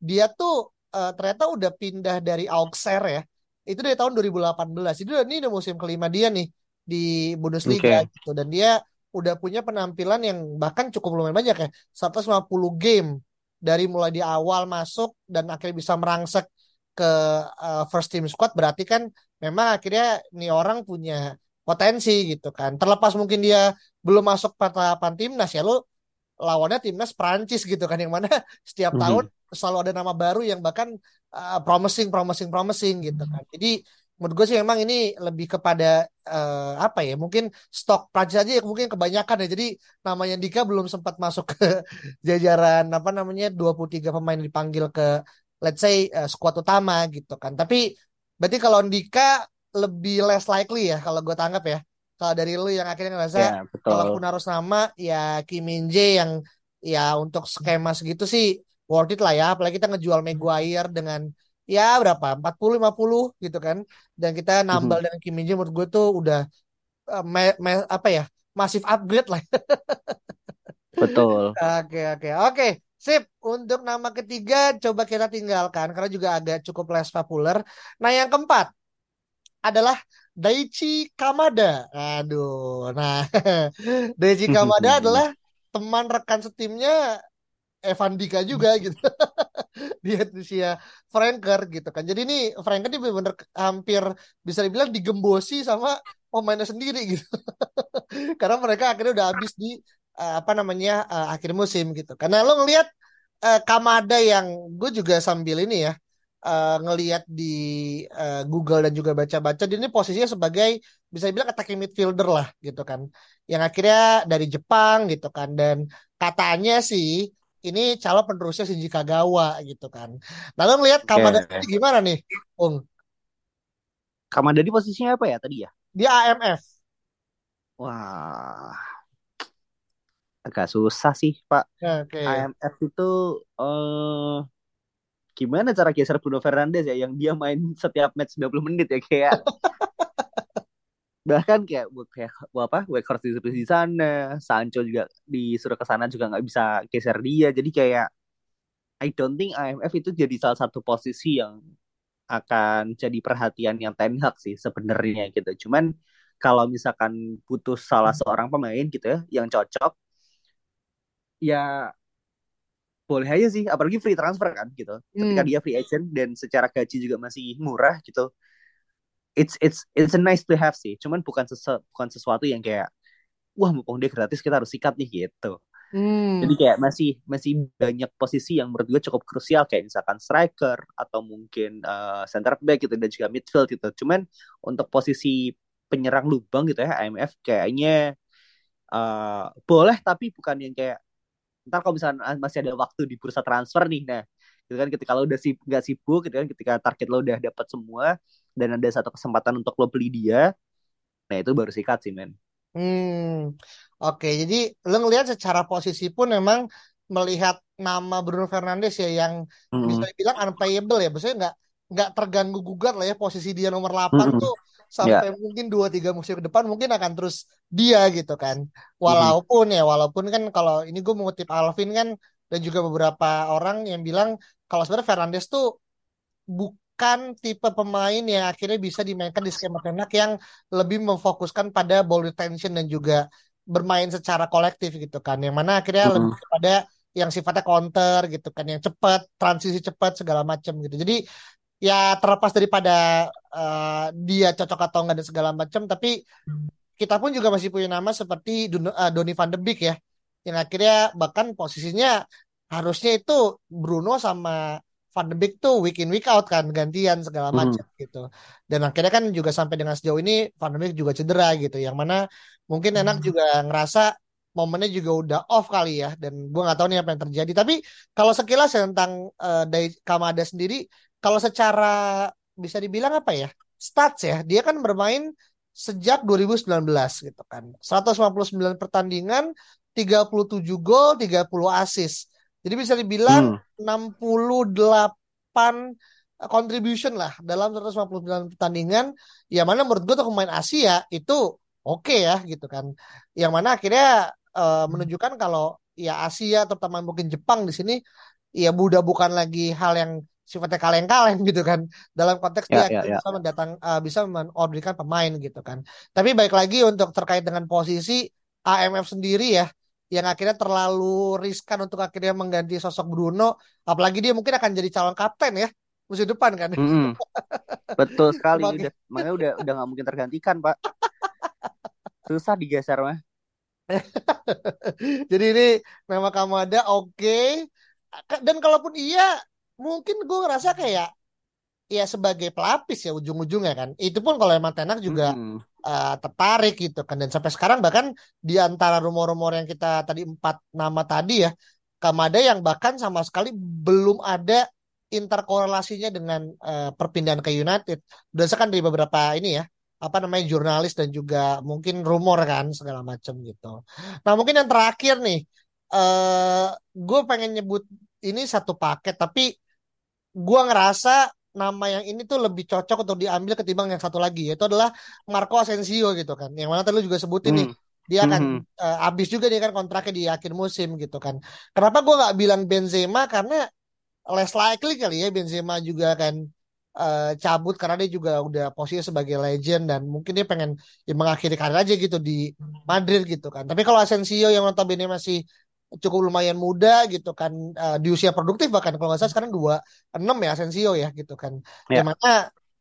dia 0.00 0.24
tuh 0.38 0.72
uh, 0.94 1.12
ternyata 1.18 1.50
udah 1.50 1.70
pindah 1.74 2.16
dari 2.22 2.46
Auxerre 2.46 3.10
ya. 3.10 3.22
Itu 3.66 3.82
dari 3.82 3.98
tahun 3.98 4.14
2018. 4.14 5.02
Jadi 5.02 5.10
ini 5.26 5.36
udah 5.42 5.52
musim 5.52 5.74
kelima 5.74 6.06
dia 6.06 6.30
nih 6.30 6.46
di 6.84 7.34
Bundesliga 7.40 8.04
okay. 8.04 8.12
gitu 8.12 8.36
dan 8.36 8.46
dia 8.52 8.78
udah 9.14 9.40
punya 9.40 9.64
penampilan 9.64 10.20
yang 10.20 10.38
bahkan 10.60 10.92
cukup 10.92 11.16
lumayan 11.16 11.32
banyak 11.32 11.56
ya 11.56 11.68
150 11.96 12.44
game 12.76 13.24
dari 13.56 13.88
mulai 13.88 14.12
di 14.12 14.20
awal 14.20 14.68
masuk 14.68 15.16
dan 15.24 15.48
akhirnya 15.48 15.80
bisa 15.80 15.96
merangsek 15.96 16.44
ke 16.92 17.10
uh, 17.48 17.88
first 17.88 18.12
team 18.12 18.28
squad 18.28 18.52
berarti 18.52 18.84
kan 18.84 19.08
memang 19.40 19.80
akhirnya 19.80 20.20
nih 20.36 20.52
orang 20.52 20.84
punya 20.84 21.38
potensi 21.64 22.28
gitu 22.28 22.52
kan 22.52 22.76
terlepas 22.76 23.16
mungkin 23.16 23.40
dia 23.40 23.72
belum 24.04 24.20
masuk 24.20 24.58
patapan 24.60 25.16
timnas 25.16 25.50
ya 25.56 25.64
lo 25.64 25.88
lawannya 26.36 26.82
timnas 26.82 27.16
Prancis 27.16 27.64
gitu 27.64 27.86
kan 27.88 27.96
yang 27.96 28.12
mana 28.12 28.28
setiap 28.68 28.92
mm 28.92 28.98
-hmm. 28.98 29.04
tahun 29.08 29.24
selalu 29.52 29.76
ada 29.88 29.92
nama 30.00 30.12
baru 30.12 30.40
yang 30.40 30.60
bahkan 30.64 30.94
uh, 31.34 31.58
promising 31.66 32.08
promising 32.08 32.48
promising 32.48 33.04
gitu 33.04 33.22
kan. 33.26 33.42
Jadi 33.52 33.82
menurut 34.14 34.34
gue 34.38 34.46
sih 34.46 34.58
memang 34.62 34.78
ini 34.78 35.18
lebih 35.18 35.58
kepada 35.58 36.06
uh, 36.30 36.78
apa 36.78 37.02
ya 37.02 37.18
mungkin 37.18 37.50
stok 37.66 38.14
Prancis 38.14 38.40
aja 38.46 38.62
mungkin 38.62 38.86
kebanyakan 38.86 39.42
ya. 39.44 39.48
Jadi 39.50 39.66
namanya 40.06 40.36
Dika 40.38 40.62
belum 40.62 40.86
sempat 40.86 41.18
masuk 41.18 41.58
ke 41.58 41.82
jajaran 42.28 42.86
apa 42.94 43.10
namanya 43.10 43.50
23 43.50 44.14
pemain 44.14 44.38
dipanggil 44.38 44.88
ke 44.94 45.20
let's 45.60 45.82
say 45.82 46.06
uh, 46.14 46.30
squad 46.30 46.54
utama 46.62 47.04
gitu 47.10 47.34
kan. 47.36 47.58
Tapi 47.58 47.92
berarti 48.38 48.58
kalau 48.62 48.80
Dika 48.86 49.44
lebih 49.74 50.22
less 50.22 50.46
likely 50.46 50.94
ya 50.94 51.02
kalau 51.02 51.20
gue 51.20 51.34
tanggap 51.34 51.64
ya. 51.66 51.78
Kalau 52.14 52.30
dari 52.38 52.54
lu 52.54 52.70
yang 52.70 52.86
akhirnya 52.86 53.18
ngerasa 53.18 53.38
ya, 53.42 53.50
kalau 53.82 54.14
pun 54.14 54.22
harus 54.22 54.46
nama 54.46 54.86
ya 54.94 55.42
Kim 55.42 55.66
Min 55.66 55.90
Jae 55.90 56.22
yang 56.22 56.46
ya 56.78 57.18
untuk 57.18 57.50
skema 57.50 57.90
segitu 57.90 58.22
sih 58.28 58.62
worth 58.90 59.12
it 59.14 59.20
lah 59.24 59.34
ya. 59.34 59.46
Apalagi 59.54 59.76
kita 59.78 59.88
ngejual 59.90 60.20
Maguire 60.20 60.88
dengan 60.90 61.20
ya 61.64 61.96
berapa? 62.02 62.38
40 62.38 62.80
50 62.80 63.44
gitu 63.44 63.58
kan. 63.58 63.78
Dan 64.16 64.30
kita 64.38 64.62
nambal 64.64 65.00
mm-hmm. 65.00 65.04
dengan 65.04 65.18
Kim 65.22 65.32
Min 65.36 65.44
Jae 65.48 65.56
menurut 65.56 65.72
gue 65.74 65.86
tuh 65.90 66.06
udah 66.20 66.40
uh, 67.10 67.24
me, 67.24 67.54
me, 67.60 67.82
apa 67.88 68.08
ya 68.10 68.24
masif 68.54 68.82
upgrade 68.86 69.28
lah. 69.32 69.42
Betul. 71.00 71.52
Oke 71.58 72.00
oke. 72.14 72.30
Oke 72.48 72.68
sip. 73.04 73.28
Untuk 73.44 73.84
nama 73.84 74.08
ketiga 74.16 74.72
coba 74.80 75.04
kita 75.04 75.28
tinggalkan 75.28 75.92
karena 75.92 76.08
juga 76.08 76.28
agak 76.40 76.64
cukup 76.64 76.96
less 76.96 77.12
populer 77.12 77.60
nah 78.00 78.08
yang 78.08 78.32
keempat 78.32 78.72
adalah 79.60 79.96
Daichi 80.32 81.12
Kamada. 81.12 81.88
Aduh 81.92 82.88
nah. 82.96 83.28
Daichi 84.20 84.48
Kamada 84.48 84.96
adalah 85.00 85.36
teman 85.74 86.08
rekan 86.08 86.40
setimnya 86.40 87.20
Evan 87.84 88.12
Dika 88.20 88.40
juga 88.42 88.74
gitu. 88.80 88.96
Di 90.04 90.10
usia 90.40 90.80
Franker 91.12 91.60
gitu 91.74 91.88
kan. 91.94 92.04
Jadi 92.08 92.20
ini 92.26 92.38
Franker 92.64 92.88
ini 92.88 92.98
benar-benar 93.02 93.34
hampir 93.54 94.02
bisa 94.46 94.60
dibilang 94.64 94.90
digembosi 94.94 95.62
sama 95.66 95.98
pemainnya 96.32 96.66
sendiri 96.66 97.00
gitu. 97.14 97.26
Karena 98.40 98.56
mereka 98.64 98.84
akhirnya 98.94 99.12
udah 99.16 99.26
habis 99.34 99.52
di 99.54 99.78
uh, 100.18 100.40
apa 100.40 100.52
namanya 100.58 101.04
uh, 101.06 101.26
akhir 101.34 101.50
musim 101.52 101.92
gitu. 101.98 102.12
Karena 102.20 102.42
lo 102.46 102.62
ngelihat 102.62 102.86
uh, 103.44 103.60
Kamada 103.66 104.18
yang 104.18 104.46
gue 104.78 104.90
juga 104.98 105.18
sambil 105.20 105.62
ini 105.64 105.86
ya 105.90 105.92
uh, 106.44 106.76
ngelihat 106.84 107.22
di 107.26 107.54
uh, 108.12 108.42
Google 108.46 108.86
dan 108.86 108.92
juga 108.92 109.12
baca-baca 109.16 109.64
ini 109.66 109.88
posisinya 109.88 110.28
sebagai 110.28 110.78
bisa 111.08 111.30
dibilang 111.30 111.50
attacking 111.50 111.80
midfielder 111.80 112.28
lah 112.28 112.46
gitu 112.60 112.82
kan. 112.84 113.08
Yang 113.48 113.62
akhirnya 113.68 114.00
dari 114.28 114.46
Jepang 114.46 114.98
gitu 115.10 115.28
kan. 115.32 115.48
Dan 115.56 115.76
katanya 116.20 116.84
sih 116.84 117.32
ini 117.64 117.96
calon 117.96 118.28
penerusnya 118.28 118.68
Shinji 118.68 118.92
Kagawa 118.92 119.56
gitu 119.64 119.88
kan. 119.88 120.20
Lalu 120.54 120.72
ngelihat 120.84 121.02
Kamada 121.08 121.40
okay. 121.48 121.64
gimana 121.64 122.04
nih, 122.04 122.20
Ung? 122.60 122.84
Kamada 124.28 124.60
di 124.60 124.68
posisinya 124.68 125.16
apa 125.16 125.24
ya 125.24 125.36
tadi 125.40 125.64
ya? 125.64 125.70
Dia 125.96 126.10
AMF. 126.12 126.62
Wah, 127.80 128.76
agak 130.44 130.68
susah 130.68 131.16
sih 131.16 131.40
Pak. 131.48 131.64
Okay. 131.80 132.22
AMF 132.22 132.74
itu 132.84 133.10
uh, 133.56 134.44
gimana 135.34 135.74
cara 135.74 135.90
geser 135.90 136.20
Bruno 136.22 136.38
Fernandes 136.38 136.86
ya 136.86 136.94
yang 136.94 137.16
dia 137.18 137.34
main 137.34 137.74
setiap 137.74 138.14
match 138.14 138.38
90 138.38 138.60
menit 138.62 138.86
ya 138.86 139.00
kayak 139.02 139.32
bahkan 141.24 141.60
kayak 141.68 141.88
kayak 142.12 142.32
apa 142.52 142.78
Weghorst 142.92 143.24
disuruh 143.24 143.54
di 143.60 143.64
sana 143.64 144.36
Sancho 144.46 144.80
juga 144.84 145.08
disuruh 145.24 145.76
ke 145.80 145.84
sana 145.88 146.04
juga 146.12 146.24
nggak 146.30 146.44
bisa 146.44 146.62
geser 146.92 147.16
dia. 147.24 147.48
Jadi 147.50 147.70
kayak 147.72 148.06
I 149.04 149.08
don't 149.16 149.36
think 149.40 149.52
IMF 149.56 149.92
itu 150.00 150.10
jadi 150.12 150.36
salah 150.42 150.58
satu 150.60 150.78
posisi 150.84 151.40
yang 151.40 151.60
akan 152.28 152.96
jadi 152.96 153.18
perhatian 153.20 153.76
yang 153.80 153.94
Ten 153.96 154.16
Hag 154.22 154.36
sih 154.40 154.56
sebenarnya 154.56 155.32
gitu. 155.32 155.68
Cuman 155.68 155.92
kalau 156.40 156.64
misalkan 156.68 157.40
putus 157.48 157.88
salah 157.88 158.12
seorang 158.12 158.48
pemain 158.52 158.84
gitu 158.88 159.06
ya 159.08 159.18
yang 159.32 159.46
cocok 159.48 159.92
ya 161.40 161.92
boleh 163.08 163.28
aja 163.28 163.48
sih. 163.52 163.64
Apalagi 163.68 163.96
free 164.00 164.16
transfer 164.16 164.48
kan 164.52 164.68
gitu. 164.76 164.96
Ketika 165.12 165.42
hmm. 165.44 165.48
dia 165.48 165.58
free 165.64 165.76
agent 165.80 166.04
dan 166.12 166.28
secara 166.36 166.66
gaji 166.72 166.96
juga 167.04 167.16
masih 167.20 167.56
murah 167.60 168.00
gitu 168.04 168.32
it's 169.34 169.58
it's 169.60 169.86
it's 169.98 170.14
a 170.14 170.20
nice 170.22 170.42
to 170.46 170.54
have 170.54 170.74
sih. 170.78 170.94
Cuman 171.02 171.20
bukan 171.26 171.44
sesu, 171.50 171.78
bukan 171.94 172.08
sesuatu 172.10 172.46
yang 172.46 172.62
kayak 172.62 172.88
wah 173.58 173.70
mumpung 173.74 173.98
dia 174.02 174.10
gratis 174.10 174.42
kita 174.42 174.58
harus 174.62 174.70
sikat 174.74 174.94
nih 174.98 175.28
gitu. 175.28 175.58
Hmm. 175.94 176.42
jadi 176.42 176.54
kayak 176.58 176.78
masih 176.82 177.22
masih 177.22 177.70
banyak 177.78 178.10
posisi 178.18 178.58
yang 178.58 178.66
menurut 178.74 178.98
gue 178.98 179.02
cukup 179.06 179.22
krusial 179.22 179.62
kayak 179.62 179.86
misalkan 179.86 180.18
striker 180.18 180.74
atau 180.98 181.22
mungkin 181.22 181.86
uh, 181.86 182.26
center 182.26 182.58
back 182.58 182.82
gitu 182.82 182.98
dan 182.98 183.06
juga 183.06 183.30
midfield 183.30 183.70
gitu. 183.70 183.88
Cuman 184.02 184.26
untuk 184.66 184.90
posisi 184.90 185.54
penyerang 185.86 186.26
lubang 186.26 186.66
gitu 186.66 186.82
ya 186.82 186.98
IMF 187.06 187.38
kayaknya 187.46 188.18
uh, 188.90 189.54
boleh 189.62 189.96
tapi 190.02 190.34
bukan 190.34 190.56
yang 190.66 190.74
kayak 190.74 190.98
ntar 191.70 191.78
kalau 191.86 191.94
misalnya 191.94 192.36
masih 192.42 192.58
ada 192.66 192.74
waktu 192.74 193.02
di 193.06 193.14
bursa 193.14 193.40
transfer 193.46 193.86
nih 193.86 194.02
nah 194.02 194.22
gitu 194.66 194.74
kan. 194.80 194.88
Ketika 194.90 195.10
lo 195.14 195.22
udah 195.30 195.38
sib 195.38 195.56
nggak 195.62 195.82
sibuk 195.86 196.20
gitu 196.26 196.34
kan 196.42 196.46
ketika 196.50 196.72
target 196.82 197.06
lo 197.06 197.22
udah 197.22 197.38
dapat 197.38 197.66
semua 197.70 198.18
dan 198.54 198.78
ada 198.78 198.88
satu 198.90 199.10
kesempatan 199.10 199.60
untuk 199.60 199.74
lo 199.76 199.86
beli 199.90 200.08
dia 200.10 200.54
nah 201.28 201.36
itu 201.36 201.50
baru 201.52 201.70
sikat 201.74 202.06
sih 202.06 202.12
men 202.14 202.32
hmm 202.74 203.54
oke 204.00 204.18
okay. 204.18 204.46
jadi 204.46 204.72
lo 204.88 204.96
ngelihat 205.04 205.34
secara 205.34 205.66
posisi 205.66 206.10
pun 206.10 206.30
memang 206.30 206.70
melihat 207.10 207.60
nama 207.76 208.24
Bruno 208.24 208.48
Fernandes 208.48 208.96
ya 208.96 209.10
yang 209.10 209.44
hmm. 209.70 209.86
bisa 209.90 210.04
dibilang 210.14 210.36
unplayable 210.40 210.98
ya 211.02 211.10
maksudnya 211.12 211.36
nggak 211.36 211.54
nggak 211.94 212.08
terganggu 212.16 212.58
gugat 212.64 212.96
lah 212.96 213.06
ya 213.06 213.14
posisi 213.14 213.52
dia 213.52 213.68
nomor 213.68 213.92
8 213.92 214.14
hmm. 214.14 214.40
tuh 214.40 214.54
sampai 214.88 215.34
yeah. 215.34 215.36
mungkin 215.36 215.66
dua 215.68 215.90
tiga 215.90 216.14
musim 216.14 216.38
ke 216.38 216.44
depan 216.46 216.70
mungkin 216.70 216.86
akan 216.94 217.12
terus 217.18 217.50
dia 217.66 218.06
gitu 218.14 218.38
kan 218.38 218.62
walaupun 219.02 219.68
hmm. 219.68 219.76
ya 219.76 219.82
walaupun 219.82 220.24
kan 220.30 220.42
kalau 220.54 220.86
ini 220.86 221.02
gue 221.02 221.14
mengutip 221.18 221.50
Alvin 221.50 221.90
kan 221.90 222.08
dan 222.46 222.60
juga 222.62 222.84
beberapa 222.86 223.50
orang 223.50 223.90
yang 223.90 224.06
bilang 224.06 224.38
kalau 224.70 224.86
sebenarnya 224.86 225.08
Fernandes 225.08 225.50
tuh 225.50 225.82
bukan 226.94 227.34
tipe 227.42 227.68
pemain 227.74 228.22
yang 228.22 228.46
akhirnya 228.46 228.78
bisa 228.78 229.02
dimainkan 229.02 229.42
di 229.42 229.50
skema 229.50 229.82
Tenak 229.82 230.06
yang 230.14 230.38
lebih 230.70 231.02
memfokuskan 231.02 231.74
pada 231.74 232.06
ball 232.06 232.22
retention 232.22 232.70
dan 232.70 232.86
juga 232.86 233.26
bermain 233.66 234.06
secara 234.06 234.46
kolektif 234.46 234.94
gitu 234.94 235.18
kan 235.18 235.42
yang 235.42 235.58
mana 235.58 235.82
akhirnya 235.82 236.06
mm-hmm. 236.06 236.22
lebih 236.22 236.34
kepada 236.38 236.74
yang 237.18 237.30
sifatnya 237.34 237.66
counter 237.66 238.30
gitu 238.30 238.48
kan 238.54 238.64
yang 238.70 238.78
cepat 238.78 239.26
transisi 239.34 239.82
cepat 239.82 240.22
segala 240.22 240.46
macam 240.46 240.78
gitu 240.86 240.94
jadi 240.94 241.26
ya 241.82 242.14
terlepas 242.22 242.54
daripada 242.54 243.26
uh, 243.50 244.14
dia 244.14 244.54
cocok 244.54 244.80
atau 244.86 244.98
enggak 245.02 245.16
dan 245.18 245.26
segala 245.26 245.50
macam 245.50 245.90
tapi 245.90 246.22
kita 246.94 247.18
pun 247.18 247.34
juga 247.34 247.50
masih 247.50 247.74
punya 247.74 247.90
nama 247.90 248.14
seperti 248.14 248.70
uh, 248.70 249.10
Donny 249.10 249.34
van 249.34 249.50
de 249.50 249.58
Beek 249.58 249.82
ya 249.82 249.98
yang 250.46 250.62
akhirnya 250.62 251.10
bahkan 251.18 251.58
posisinya 251.58 252.22
harusnya 252.70 253.18
itu 253.18 253.58
Bruno 253.66 254.14
sama 254.22 254.78
Van 255.14 255.26
de 255.30 255.36
Beek 255.38 255.62
tuh 255.62 255.78
week 255.78 256.02
in 256.02 256.10
week 256.10 256.26
out 256.26 256.44
kan 256.50 256.68
gantian 256.74 257.22
segala 257.22 257.54
hmm. 257.54 257.56
macam 257.56 257.84
hmm. 257.86 257.96
gitu 258.02 258.20
dan 258.66 258.80
akhirnya 258.82 259.12
kan 259.14 259.24
juga 259.30 259.50
sampai 259.54 259.76
dengan 259.78 259.94
sejauh 259.94 260.18
ini 260.18 260.50
Van 260.58 260.74
de 260.74 260.78
Beek 260.82 260.92
juga 260.98 261.14
cedera 261.14 261.54
gitu 261.54 261.78
yang 261.78 261.94
mana 261.94 262.26
mungkin 262.66 262.98
enak 262.98 263.22
hmm. 263.22 263.24
juga 263.24 263.44
ngerasa 263.64 264.02
momennya 264.54 264.90
juga 264.90 265.10
udah 265.10 265.40
off 265.50 265.66
kali 265.66 266.02
ya 266.02 266.14
dan 266.14 266.50
gue 266.50 266.62
nggak 266.62 266.78
tahu 266.78 266.86
nih 266.90 266.98
apa 267.02 267.10
yang 267.14 267.22
terjadi 267.26 267.52
tapi 267.64 267.74
kalau 268.14 268.30
sekilas 268.30 268.70
ya 268.70 268.86
tentang 268.86 269.30
uh, 269.38 269.64
dari 269.66 269.90
Kamada 270.06 270.42
sendiri 270.46 270.86
kalau 271.18 271.42
secara 271.42 272.30
bisa 272.54 272.78
dibilang 272.78 273.18
apa 273.18 273.34
ya 273.34 273.48
stats 273.74 274.22
ya 274.22 274.46
dia 274.46 274.62
kan 274.62 274.78
bermain 274.78 275.34
sejak 275.74 276.22
2019 276.22 276.70
gitu 277.26 277.42
kan 277.50 277.74
159 277.82 278.78
pertandingan 278.78 279.50
37 279.94 280.74
gol, 280.82 281.14
30 281.16 281.46
assist. 281.70 282.28
Jadi 282.64 282.74
bisa 282.74 282.96
dibilang 282.96 283.60
hmm. 283.60 283.84
68 283.84 286.48
contribution 286.48 287.12
lah 287.14 287.36
dalam 287.44 287.76
159 287.76 288.56
pertandingan. 288.56 289.12
Ya 289.52 289.68
mana 289.68 289.84
menurut 289.84 290.08
gue 290.08 290.16
tuh 290.16 290.26
pemain 290.26 290.50
Asia 290.50 291.04
itu 291.12 291.60
oke 291.84 292.08
okay 292.08 292.24
ya 292.24 292.40
gitu 292.42 292.66
kan. 292.66 292.96
Yang 293.36 293.52
mana 293.52 293.76
akhirnya 293.76 294.32
uh, 294.56 294.88
menunjukkan 294.88 295.36
kalau 295.36 295.76
ya 295.94 296.24
Asia 296.26 296.66
terutama 296.66 297.04
mungkin 297.04 297.30
Jepang 297.30 297.68
di 297.68 297.72
sini 297.76 297.94
ya 298.54 298.70
udah 298.70 299.02
bukan 299.02 299.34
lagi 299.34 299.74
hal 299.74 299.98
yang 299.98 300.12
sifatnya 300.44 300.76
kaleng-kaleng 300.76 301.40
gitu 301.42 301.64
kan 301.64 301.88
dalam 302.12 302.36
konteks 302.36 302.68
dia 302.68 302.76
Ya, 302.76 302.84
ya, 302.84 302.86
akhirnya 302.86 303.04
ya. 303.08 303.16
bisa 303.18 303.28
mendatang 303.32 303.70
uh, 303.80 304.00
bisa 304.04 304.20
mengorderkan 304.28 304.94
pemain 304.94 305.32
gitu 305.40 305.60
kan 305.64 305.80
tapi 306.12 306.36
baik 306.36 306.52
lagi 306.52 306.84
untuk 306.84 307.10
terkait 307.16 307.42
dengan 307.42 307.64
posisi 307.64 308.28
AMF 308.62 309.08
sendiri 309.08 309.56
ya 309.56 309.66
yang 310.14 310.26
akhirnya 310.32 310.56
terlalu 310.62 311.40
riskan 311.44 311.78
untuk 311.86 311.98
akhirnya 312.06 312.32
mengganti 312.40 312.74
sosok 312.84 313.06
Bruno 313.12 313.44
apalagi 313.90 314.18
dia 314.24 314.32
mungkin 314.36 314.54
akan 314.58 314.70
jadi 314.78 314.88
calon 314.94 315.14
kapten 315.20 315.52
ya 315.62 315.68
musim 316.08 316.26
depan 316.32 316.52
kan 316.60 316.70
Mm-mm. 316.78 317.16
Betul 317.94 318.28
sekali 318.34 318.62
udah 318.66 318.90
makanya 319.06 319.32
udah 319.38 319.50
udah 319.62 319.72
nggak 319.74 319.88
mungkin 319.90 320.06
tergantikan 320.06 320.56
Pak. 320.58 320.76
Susah 322.28 322.54
digeser 322.60 322.98
mah. 323.06 323.18
Jadi 325.30 325.44
ini 325.52 325.66
nama 326.10 326.28
Kamada 326.34 326.78
oke. 326.90 327.68
Dan 328.46 328.56
kalaupun 328.62 328.94
iya, 328.94 329.42
mungkin 329.78 330.16
gue 330.28 330.38
ngerasa 330.44 330.70
kayak 330.78 331.08
ya 331.96 332.04
sebagai 332.14 332.50
pelapis 332.56 332.98
ya 333.06 333.12
ujung-ujungnya 333.18 333.72
kan. 333.80 333.88
Itu 334.00 334.18
pun 334.24 334.34
kalau 334.40 334.52
emang 334.56 334.74
Tenak 334.78 334.98
juga 335.06 335.36
Mm-mm. 335.36 335.64
Uh, 335.84 336.16
tertarik 336.18 336.74
gitu 336.80 337.04
kan. 337.04 337.16
Dan 337.20 337.28
sampai 337.28 337.52
sekarang 337.52 337.78
bahkan 337.84 338.16
di 338.40 338.56
antara 338.56 338.98
rumor-rumor 339.04 339.52
yang 339.54 339.68
kita 339.68 340.02
tadi 340.08 340.24
empat 340.24 340.56
nama 340.72 341.02
tadi 341.04 341.44
ya, 341.44 341.52
Kamada 342.00 342.36
yang 342.36 342.60
bahkan 342.60 343.00
sama 343.00 343.24
sekali 343.24 343.48
belum 343.56 344.20
ada 344.20 344.68
interkorelasinya 345.08 346.10
dengan 346.12 346.52
uh, 346.60 346.90
perpindahan 346.92 347.40
ke 347.40 347.54
United. 347.54 347.98
Berdasarkan 348.28 348.68
dari 348.68 348.82
beberapa 348.84 349.32
ini 349.38 349.56
ya, 349.56 349.64
apa 350.04 350.16
namanya 350.20 350.44
jurnalis 350.44 350.92
dan 350.92 351.08
juga 351.08 351.64
mungkin 351.64 352.04
rumor 352.04 352.44
kan 352.44 352.68
segala 352.76 353.00
macam 353.00 353.40
gitu. 353.40 353.86
Nah 354.20 354.32
mungkin 354.36 354.60
yang 354.60 354.68
terakhir 354.68 355.16
nih, 355.24 355.38
eh 355.94 356.68
gue 356.92 357.20
pengen 357.24 357.56
nyebut 357.56 357.88
ini 358.20 358.42
satu 358.44 358.76
paket 358.76 359.16
tapi 359.16 359.56
gue 360.34 360.60
ngerasa 360.68 361.30
nama 361.60 361.84
yang 361.94 362.04
ini 362.10 362.20
tuh 362.30 362.38
lebih 362.44 362.64
cocok 362.70 362.98
untuk 363.06 363.16
diambil 363.22 363.54
ketimbang 363.58 363.88
yang 363.92 364.02
satu 364.02 364.18
lagi 364.24 364.40
yaitu 364.50 364.64
adalah 364.70 364.88
Marco 365.32 365.54
Asensio 365.62 366.06
gitu 366.20 366.32
kan. 366.40 366.50
Yang 366.58 366.68
mana 366.72 366.80
tadi 366.84 366.94
lu 366.98 367.02
juga 367.08 367.18
sebutin 367.24 367.54
nih 367.58 367.66
Mm. 367.66 367.74
dia 368.10 368.20
akan 368.28 368.42
Mhm. 368.42 368.66
eh, 368.82 368.96
habis 369.04 369.26
juga 369.32 369.46
nih 369.50 369.60
kan 369.64 369.72
kontraknya 369.78 370.12
di 370.18 370.22
akhir 370.34 370.52
musim 370.62 370.88
gitu 371.02 371.16
kan. 371.24 371.34
Kenapa 371.74 371.98
gue 372.06 372.14
nggak 372.20 372.34
bilang 372.40 372.60
Benzema 372.70 373.20
karena 373.34 373.54
less 374.36 374.52
likely 374.60 374.94
kali 375.02 375.16
ya 375.24 375.28
Benzema 375.36 375.74
juga 375.88 376.06
akan 376.16 376.34
eh, 377.00 377.30
cabut 377.42 377.74
karena 377.80 377.96
dia 378.00 378.08
juga 378.16 378.30
udah 378.48 378.64
posisi 378.76 379.02
sebagai 379.10 379.36
legend 379.44 379.82
dan 379.90 380.00
mungkin 380.14 380.32
dia 380.38 380.46
pengen 380.50 380.70
ya, 381.08 381.12
mengakhiri 381.20 381.56
karir 381.60 381.76
aja 381.82 381.92
gitu 382.04 382.16
di 382.28 382.32
Madrid 382.90 383.20
gitu 383.32 383.48
kan. 383.54 383.64
Tapi 383.70 383.82
kalau 383.86 383.98
Asensio 384.04 384.46
yang 384.54 384.62
notabene 384.68 385.04
masih 385.10 385.36
cukup 386.02 386.30
lumayan 386.30 386.58
muda 386.58 387.04
gitu 387.10 387.30
kan 387.34 387.52
eh, 387.74 387.96
di 388.02 388.08
usia 388.10 388.30
produktif 388.30 388.68
bahkan 388.70 388.94
kalau 388.96 389.12
nggak 389.12 389.20
salah 389.20 389.32
sekarang 389.32 389.52
26 389.52 390.36
ya 390.44 390.50
Asensio 390.54 390.92
ya 390.98 391.08
gitu 391.12 391.34
kan. 391.34 391.58
Ya. 391.90 392.00
Yang 392.00 392.06
mana 392.14 392.32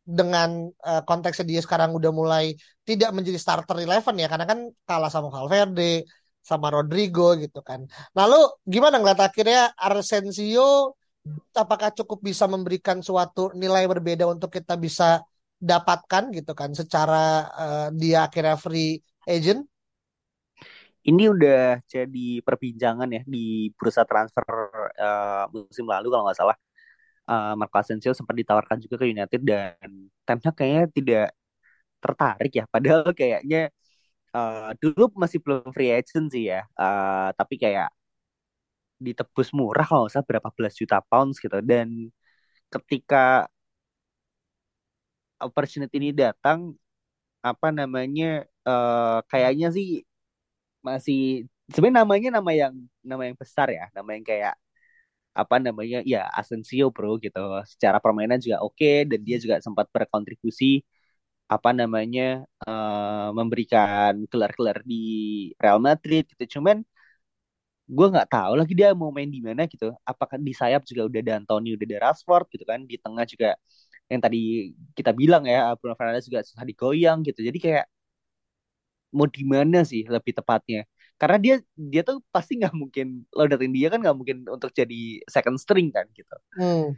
dengan 0.03 0.49
eh, 0.69 1.01
konteksnya 1.07 1.45
dia 1.47 1.61
sekarang 1.63 1.95
udah 1.95 2.11
mulai 2.11 2.53
tidak 2.83 3.15
menjadi 3.15 3.39
starter 3.39 3.77
eleven 3.79 4.15
ya 4.19 4.27
karena 4.27 4.45
kan 4.45 4.59
kalah 4.83 5.07
sama 5.07 5.31
Valverde 5.31 6.03
sama 6.43 6.67
Rodrigo 6.69 7.39
gitu 7.39 7.63
kan. 7.63 7.87
Lalu 8.11 8.35
gimana 8.67 8.99
ngeliat 8.99 9.21
akhirnya 9.31 9.71
Asensio 9.79 10.99
apakah 11.55 11.95
cukup 11.95 12.19
bisa 12.19 12.45
memberikan 12.51 12.99
suatu 12.99 13.55
nilai 13.55 13.87
berbeda 13.87 14.27
untuk 14.27 14.51
kita 14.51 14.75
bisa 14.75 15.23
dapatkan 15.63 16.35
gitu 16.35 16.51
kan 16.51 16.75
secara 16.75 17.47
eh, 17.55 17.87
dia 17.95 18.27
akhirnya 18.27 18.59
free 18.59 18.99
agent? 19.23 19.72
Ini 21.03 21.23
udah 21.35 21.83
jadi 21.93 22.39
perbincangan 22.47 23.09
ya 23.11 23.21
di 23.27 23.67
bursa 23.75 24.03
transfer 24.07 24.45
eh, 24.95 25.43
musim 25.51 25.83
lalu 25.91 26.07
kalau 26.11 26.23
nggak 26.27 26.39
salah. 26.39 26.57
Eh, 27.31 27.53
Marco 27.59 27.77
Asensio 27.81 28.11
sempat 28.17 28.35
ditawarkan 28.41 28.77
juga 28.83 28.95
ke 29.01 29.05
United 29.15 29.41
dan 29.43 29.75
Ten 30.27 30.37
kayaknya 30.43 30.83
tidak 30.97 31.25
tertarik 32.03 32.51
ya. 32.59 32.65
Padahal 32.73 33.11
kayaknya 33.15 33.59
eh, 34.35 34.69
dulu 34.81 35.03
masih 35.23 35.39
belum 35.45 35.69
free 35.75 35.91
agent 35.95 36.27
sih 36.33 36.43
ya. 36.53 36.61
Eh, 36.79 37.29
tapi 37.39 37.55
kayak 37.61 37.89
ditebus 39.05 39.49
murah 39.57 39.85
kalau 39.87 40.01
nggak 40.07 40.13
salah 40.15 40.27
berapa 40.29 40.49
belas 40.57 40.73
juta 40.79 40.97
pounds 41.09 41.37
gitu. 41.43 41.57
Dan 41.65 42.09
ketika 42.73 43.47
opportunity 45.41 45.95
ini 46.01 46.09
datang, 46.15 46.73
apa 47.43 47.69
namanya? 47.75 48.45
eh, 48.67 49.17
kayaknya 49.31 49.67
sih 49.77 49.87
masih 50.87 51.47
sebenarnya 51.71 51.97
namanya 52.03 52.29
nama 52.39 52.51
yang 52.61 52.73
nama 53.09 53.23
yang 53.29 53.37
besar 53.43 53.67
ya, 53.77 53.83
nama 53.95 54.09
yang 54.15 54.25
kayak 54.31 54.53
apa 55.41 55.55
namanya 55.65 55.97
ya 56.13 56.19
Asensio 56.39 56.85
bro 56.95 57.17
gitu. 57.25 57.39
Secara 57.71 57.97
permainan 58.03 58.39
juga 58.45 58.57
oke 58.65 58.87
dan 59.09 59.19
dia 59.27 59.37
juga 59.43 59.57
sempat 59.65 59.87
berkontribusi 59.95 60.65
apa 61.53 61.69
namanya 61.79 62.21
eh, 62.67 63.29
memberikan 63.37 64.13
gelar-gelar 64.31 64.77
di 64.91 64.95
Real 65.61 65.79
Madrid 65.87 66.23
gitu. 66.31 66.59
Cuman 66.59 66.77
gue 67.95 68.05
nggak 68.13 68.27
tahu 68.31 68.53
lagi 68.59 68.73
dia 68.79 68.89
mau 68.95 69.11
main 69.15 69.27
di 69.35 69.39
mana 69.43 69.61
gitu. 69.73 69.85
Apakah 70.07 70.37
di 70.39 70.53
sayap 70.55 70.81
juga 70.89 71.01
udah 71.09 71.19
ada 71.23 71.33
Antonio, 71.39 71.71
udah 71.75 71.87
ada 71.89 71.97
Rashford 72.09 72.45
gitu 72.53 72.63
kan. 72.71 72.79
Di 72.89 72.95
tengah 73.03 73.25
juga 73.27 73.47
yang 74.11 74.21
tadi 74.23 74.39
kita 74.97 75.11
bilang 75.15 75.43
ya 75.47 75.73
Bruno 75.79 75.95
Fernandes 75.99 76.25
juga 76.29 76.41
susah 76.47 76.63
digoyang 76.69 77.19
gitu. 77.27 77.39
Jadi 77.43 77.57
kayak 77.65 77.85
mau 79.17 79.27
di 79.37 79.43
mana 79.53 79.77
sih 79.91 80.01
lebih 80.15 80.33
tepatnya? 80.39 80.79
Karena 81.19 81.37
dia 81.45 81.53
dia 81.93 82.01
tuh 82.07 82.17
pasti 82.35 82.51
nggak 82.59 82.73
mungkin 82.81 83.05
lo 83.37 83.43
datin 83.51 83.71
dia 83.77 83.87
kan 83.91 83.99
nggak 84.03 84.17
mungkin 84.19 84.37
untuk 84.55 84.71
jadi 84.79 84.95
second 85.35 85.57
string 85.63 85.87
kan 85.95 86.05
gitu. 86.17 86.35
Hmm. 86.57 86.93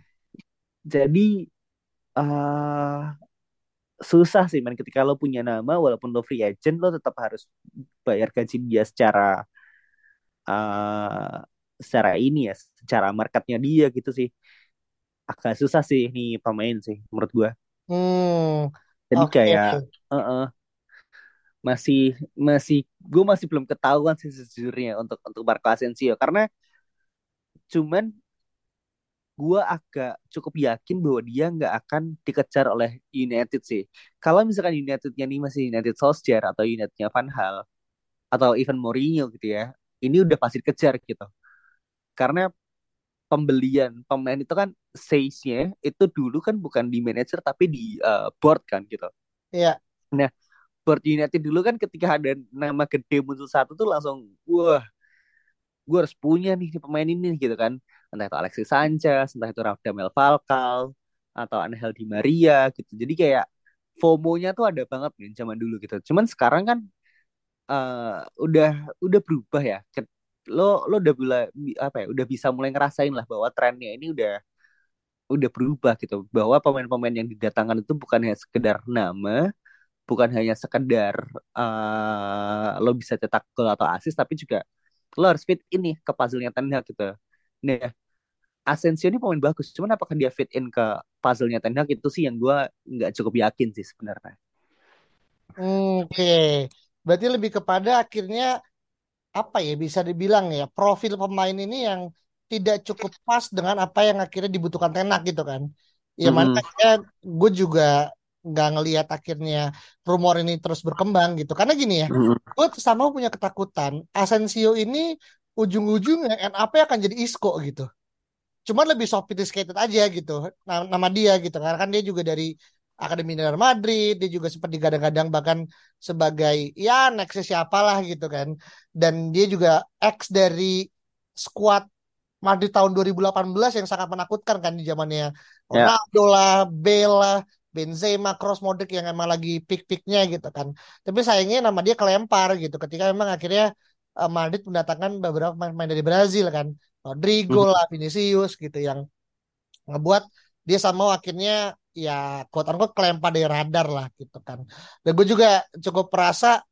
Jadi 0.93 1.25
eh 2.17 3.03
susah 4.09 4.45
sih 4.51 4.59
man 4.65 4.75
ketika 4.79 5.01
lo 5.07 5.15
punya 5.15 5.39
nama 5.51 5.73
walaupun 5.79 6.09
lo 6.15 6.19
free 6.27 6.43
agent 6.43 6.77
lo 6.83 6.89
tetap 6.97 7.15
harus 7.23 7.41
bayar 8.07 8.29
gaji 8.35 8.55
dia 8.71 8.83
secara 8.83 9.43
eh 10.49 11.35
secara 11.85 12.11
ini 12.25 12.39
ya 12.49 12.53
secara 12.79 13.07
marketnya 13.19 13.57
dia 13.65 13.85
gitu 13.97 14.09
sih 14.19 14.27
agak 15.31 15.53
susah 15.61 15.83
sih 15.89 16.01
nih 16.15 16.29
pemain 16.45 16.77
sih 16.85 16.97
menurut 17.11 17.31
gua 17.37 17.49
Hmm. 17.87 18.69
jadi 19.11 19.23
Oke. 19.23 19.35
kayak 19.35 19.65
eh, 20.13 20.23
eh, 20.29 20.41
masih 21.67 21.99
masih 22.47 22.77
gue 23.13 23.23
masih 23.31 23.45
belum 23.51 23.65
ketahuan 23.71 24.15
sih 24.21 24.29
sejujurnya 24.37 24.91
untuk 25.01 25.17
untuk 25.27 25.43
Marco 25.47 25.67
Asensio 25.73 26.13
karena 26.21 26.41
cuman 27.71 28.13
gue 29.35 29.61
agak 29.75 30.15
cukup 30.31 30.53
yakin 30.55 30.97
bahwa 31.03 31.19
dia 31.27 31.45
nggak 31.51 31.73
akan 31.83 32.03
dikejar 32.23 32.65
oleh 32.71 33.03
United 33.11 33.61
sih. 33.67 33.83
Kalau 34.23 34.47
misalkan 34.47 34.79
Unitednya 34.79 35.25
ini 35.27 35.37
masih 35.43 35.67
United 35.67 35.95
Solskjaer 35.99 36.43
atau 36.55 36.63
Unitednya 36.63 37.11
Van 37.11 37.27
Hal 37.27 37.55
atau 38.31 38.51
even 38.55 38.77
Mourinho 38.79 39.27
gitu 39.35 39.47
ya, 39.55 39.71
ini 40.03 40.23
udah 40.25 40.37
pasti 40.39 40.63
dikejar 40.63 40.95
gitu. 41.03 41.25
Karena 42.15 42.47
pembelian 43.31 44.05
pemain 44.07 44.39
itu 44.39 44.53
kan 44.55 44.69
size-nya 44.95 45.73
itu 45.83 46.03
dulu 46.07 46.39
kan 46.39 46.55
bukan 46.55 46.87
di 46.93 46.99
manajer 47.03 47.39
tapi 47.41 47.65
di 47.67 47.83
uh, 47.99 48.31
board 48.39 48.63
kan 48.69 48.85
gitu. 48.87 49.09
Iya. 49.51 49.81
Nah, 50.15 50.29
board 50.85 51.03
United 51.03 51.41
dulu 51.47 51.59
kan 51.67 51.75
ketika 51.81 52.07
ada 52.17 52.37
nama 52.53 52.83
gede 52.85 53.17
muncul 53.25 53.49
satu 53.49 53.71
tuh 53.79 53.87
langsung 53.89 54.17
wah 54.45 54.83
gue 55.87 55.97
harus 56.01 56.15
punya 56.23 56.49
nih 56.59 56.67
pemain 56.83 57.07
ini 57.13 57.27
gitu 57.43 57.55
kan. 57.63 57.73
Entah 58.11 58.25
itu 58.29 58.37
Alexis 58.41 58.67
Sanchez 58.73 59.27
entah 59.35 59.49
itu 59.53 59.61
Radamel 59.67 60.09
Falcao 60.17 60.79
atau 61.41 61.57
Angel 61.65 61.91
Di 61.97 62.03
Maria 62.13 62.53
gitu. 62.75 62.91
Jadi 63.01 63.13
kayak 63.21 63.45
FOMO-nya 64.01 64.49
tuh 64.57 64.65
ada 64.69 64.81
banget 64.91 65.11
nih 65.19 65.29
zaman 65.39 65.57
dulu 65.61 65.73
gitu. 65.83 65.95
Cuman 66.09 66.25
sekarang 66.33 66.63
kan 66.69 66.79
uh, 67.71 68.25
udah 68.45 68.69
udah 69.05 69.19
berubah 69.25 69.61
ya. 69.63 69.77
Lo 70.49 70.85
lo 70.89 70.95
udah 71.01 71.13
bila 71.21 71.37
apa 71.85 71.95
ya 72.05 72.07
udah 72.13 72.25
bisa 72.33 72.47
mulai 72.55 72.69
ngerasain 72.73 73.13
lah 73.17 73.25
bahwa 73.31 73.47
trennya 73.55 73.89
ini 73.97 74.05
udah 74.13 74.31
udah 75.33 75.49
berubah 75.55 75.93
gitu. 76.01 76.15
Bahwa 76.35 76.57
pemain-pemain 76.63 77.15
yang 77.19 77.27
didatangkan 77.33 77.77
itu 77.83 77.93
bukan 77.97 78.19
hanya 78.25 78.37
sekedar 78.37 78.77
nama 78.85 79.49
bukan 80.09 80.29
hanya 80.37 80.53
sekedar 80.63 81.15
uh, 81.57 82.77
lo 82.83 82.91
bisa 83.01 83.15
cetak 83.21 83.43
gol 83.57 83.67
atau 83.73 83.87
assist 83.89 84.17
tapi 84.21 84.33
juga 84.37 84.61
lo 85.19 85.25
harus 85.31 85.43
fit 85.47 85.61
ini 85.75 85.95
ke 86.05 86.11
puzzle-nya 86.17 86.51
Ten 86.55 86.67
Hag 86.75 86.83
gitu. 86.91 87.15
Nah, 87.67 87.89
Asensio 88.65 89.07
ini 89.11 89.17
pemain 89.21 89.41
bagus, 89.41 89.73
cuman 89.75 89.93
apakah 89.97 90.15
dia 90.17 90.29
fit 90.33 90.49
in 90.57 90.69
ke 90.73 90.85
puzzle-nya 91.23 91.59
Ten 91.63 91.75
Hag 91.77 91.89
itu 91.91 92.07
sih 92.15 92.23
yang 92.27 92.37
gue 92.41 92.57
nggak 92.95 93.11
cukup 93.17 93.33
yakin 93.43 93.69
sih 93.77 93.85
sebenarnya. 93.85 94.35
Oke, 95.59 96.23
berarti 97.05 97.25
lebih 97.35 97.51
kepada 97.57 97.89
akhirnya 98.03 98.43
apa 99.39 99.57
ya 99.67 99.73
bisa 99.83 99.99
dibilang 100.09 100.45
ya 100.59 100.63
profil 100.75 101.13
pemain 101.21 101.55
ini 101.63 101.75
yang 101.89 102.01
tidak 102.51 102.75
cukup 102.87 103.11
pas 103.27 103.45
dengan 103.57 103.77
apa 103.85 103.99
yang 104.07 104.17
akhirnya 104.23 104.51
dibutuhkan 104.55 104.91
Tenak 104.95 105.19
gitu 105.29 105.41
kan. 105.51 105.63
Ya 106.23 106.27
Mm-mm. 106.27 106.37
mana 106.37 106.51
akhirnya 106.59 106.89
gue 107.39 107.49
juga 107.61 107.83
nggak 108.49 108.69
ngelihat 108.77 109.07
akhirnya 109.09 109.73
rumor 110.09 110.35
ini 110.41 110.61
terus 110.63 110.79
berkembang 110.87 111.29
gitu. 111.41 111.51
Karena 111.59 111.73
gini 111.81 111.95
ya, 112.05 112.07
Mm-mm. 112.13 112.37
gue 112.55 112.67
sama 112.77 113.09
punya 113.15 113.29
ketakutan 113.33 113.93
Asensio 114.13 114.77
ini 114.77 115.17
ujung-ujungnya 115.55 116.51
up-nya 116.51 116.83
akan 116.87 116.99
jadi 117.05 117.15
Isco 117.25 117.51
gitu. 117.63 117.87
cuman 118.65 118.85
lebih 118.97 119.05
sophisticated 119.05 119.77
aja 119.77 120.09
gitu 120.09 120.49
nama, 120.65 120.83
nama 120.89 121.07
dia 121.13 121.37
gitu 121.37 121.53
karena 121.61 121.77
kan 121.77 121.89
dia 121.93 122.01
juga 122.01 122.21
dari 122.25 122.57
Akademi 122.97 123.37
Real 123.37 123.61
Madrid 123.61 124.17
dia 124.17 124.29
juga 124.35 124.47
sempat 124.49 124.73
digadang-gadang 124.73 125.27
bahkan 125.29 125.59
sebagai 126.01 126.73
ya 126.73 127.13
nextnya 127.13 127.45
siapa 127.45 127.77
lah 127.85 127.97
gitu 128.01 128.25
kan 128.25 128.57
dan 128.89 129.13
dia 129.29 129.45
juga 129.53 129.85
ex 130.01 130.33
dari 130.33 130.89
squad 131.37 131.85
Madrid 132.41 132.73
tahun 132.73 132.91
2018 132.97 133.77
yang 133.79 133.87
sangat 133.89 134.07
menakutkan 134.09 134.57
kan 134.61 134.73
di 134.77 134.83
zamannya 134.85 135.17
ya. 135.17 135.29
Ronaldo 135.65 136.21
yeah. 136.21 136.29
lah, 136.29 136.55
Bella, 136.69 137.33
Benzema, 137.75 138.29
Cross 138.39 138.59
Modric 138.65 138.89
yang 138.97 139.05
emang 139.13 139.27
lagi 139.33 139.59
pick-picknya 139.69 140.19
gitu 140.33 140.47
kan. 140.57 140.67
Tapi 141.05 141.19
sayangnya 141.27 141.57
nama 141.67 141.79
dia 141.85 141.95
kelempar 141.99 142.49
gitu 142.63 142.75
ketika 142.83 143.03
memang 143.11 143.29
akhirnya 143.35 143.63
uh, 144.19 144.31
Madrid 144.31 144.61
mendatangkan 144.67 145.11
beberapa 145.23 145.53
pemain 145.53 145.89
dari 145.91 146.03
Brazil 146.09 146.45
kan. 146.57 146.67
Rodrigo 147.05 147.61
hmm. 147.67 147.73
lah, 147.75 147.83
Vinicius 147.91 148.51
gitu 148.57 148.79
yang 148.81 148.99
ngebuat 149.85 150.23
dia 150.65 150.79
sama 150.81 151.13
akhirnya 151.13 151.77
ya 151.93 152.43
quote 152.49 152.67
unquote 152.73 152.93
kelempar 152.97 153.29
dari 153.35 153.45
radar 153.45 153.87
lah 153.91 154.07
gitu 154.17 154.39
kan. 154.41 154.59
Dan 155.03 155.11
gue 155.13 155.25
juga 155.27 155.61
cukup 155.83 156.09
perasa 156.09 156.63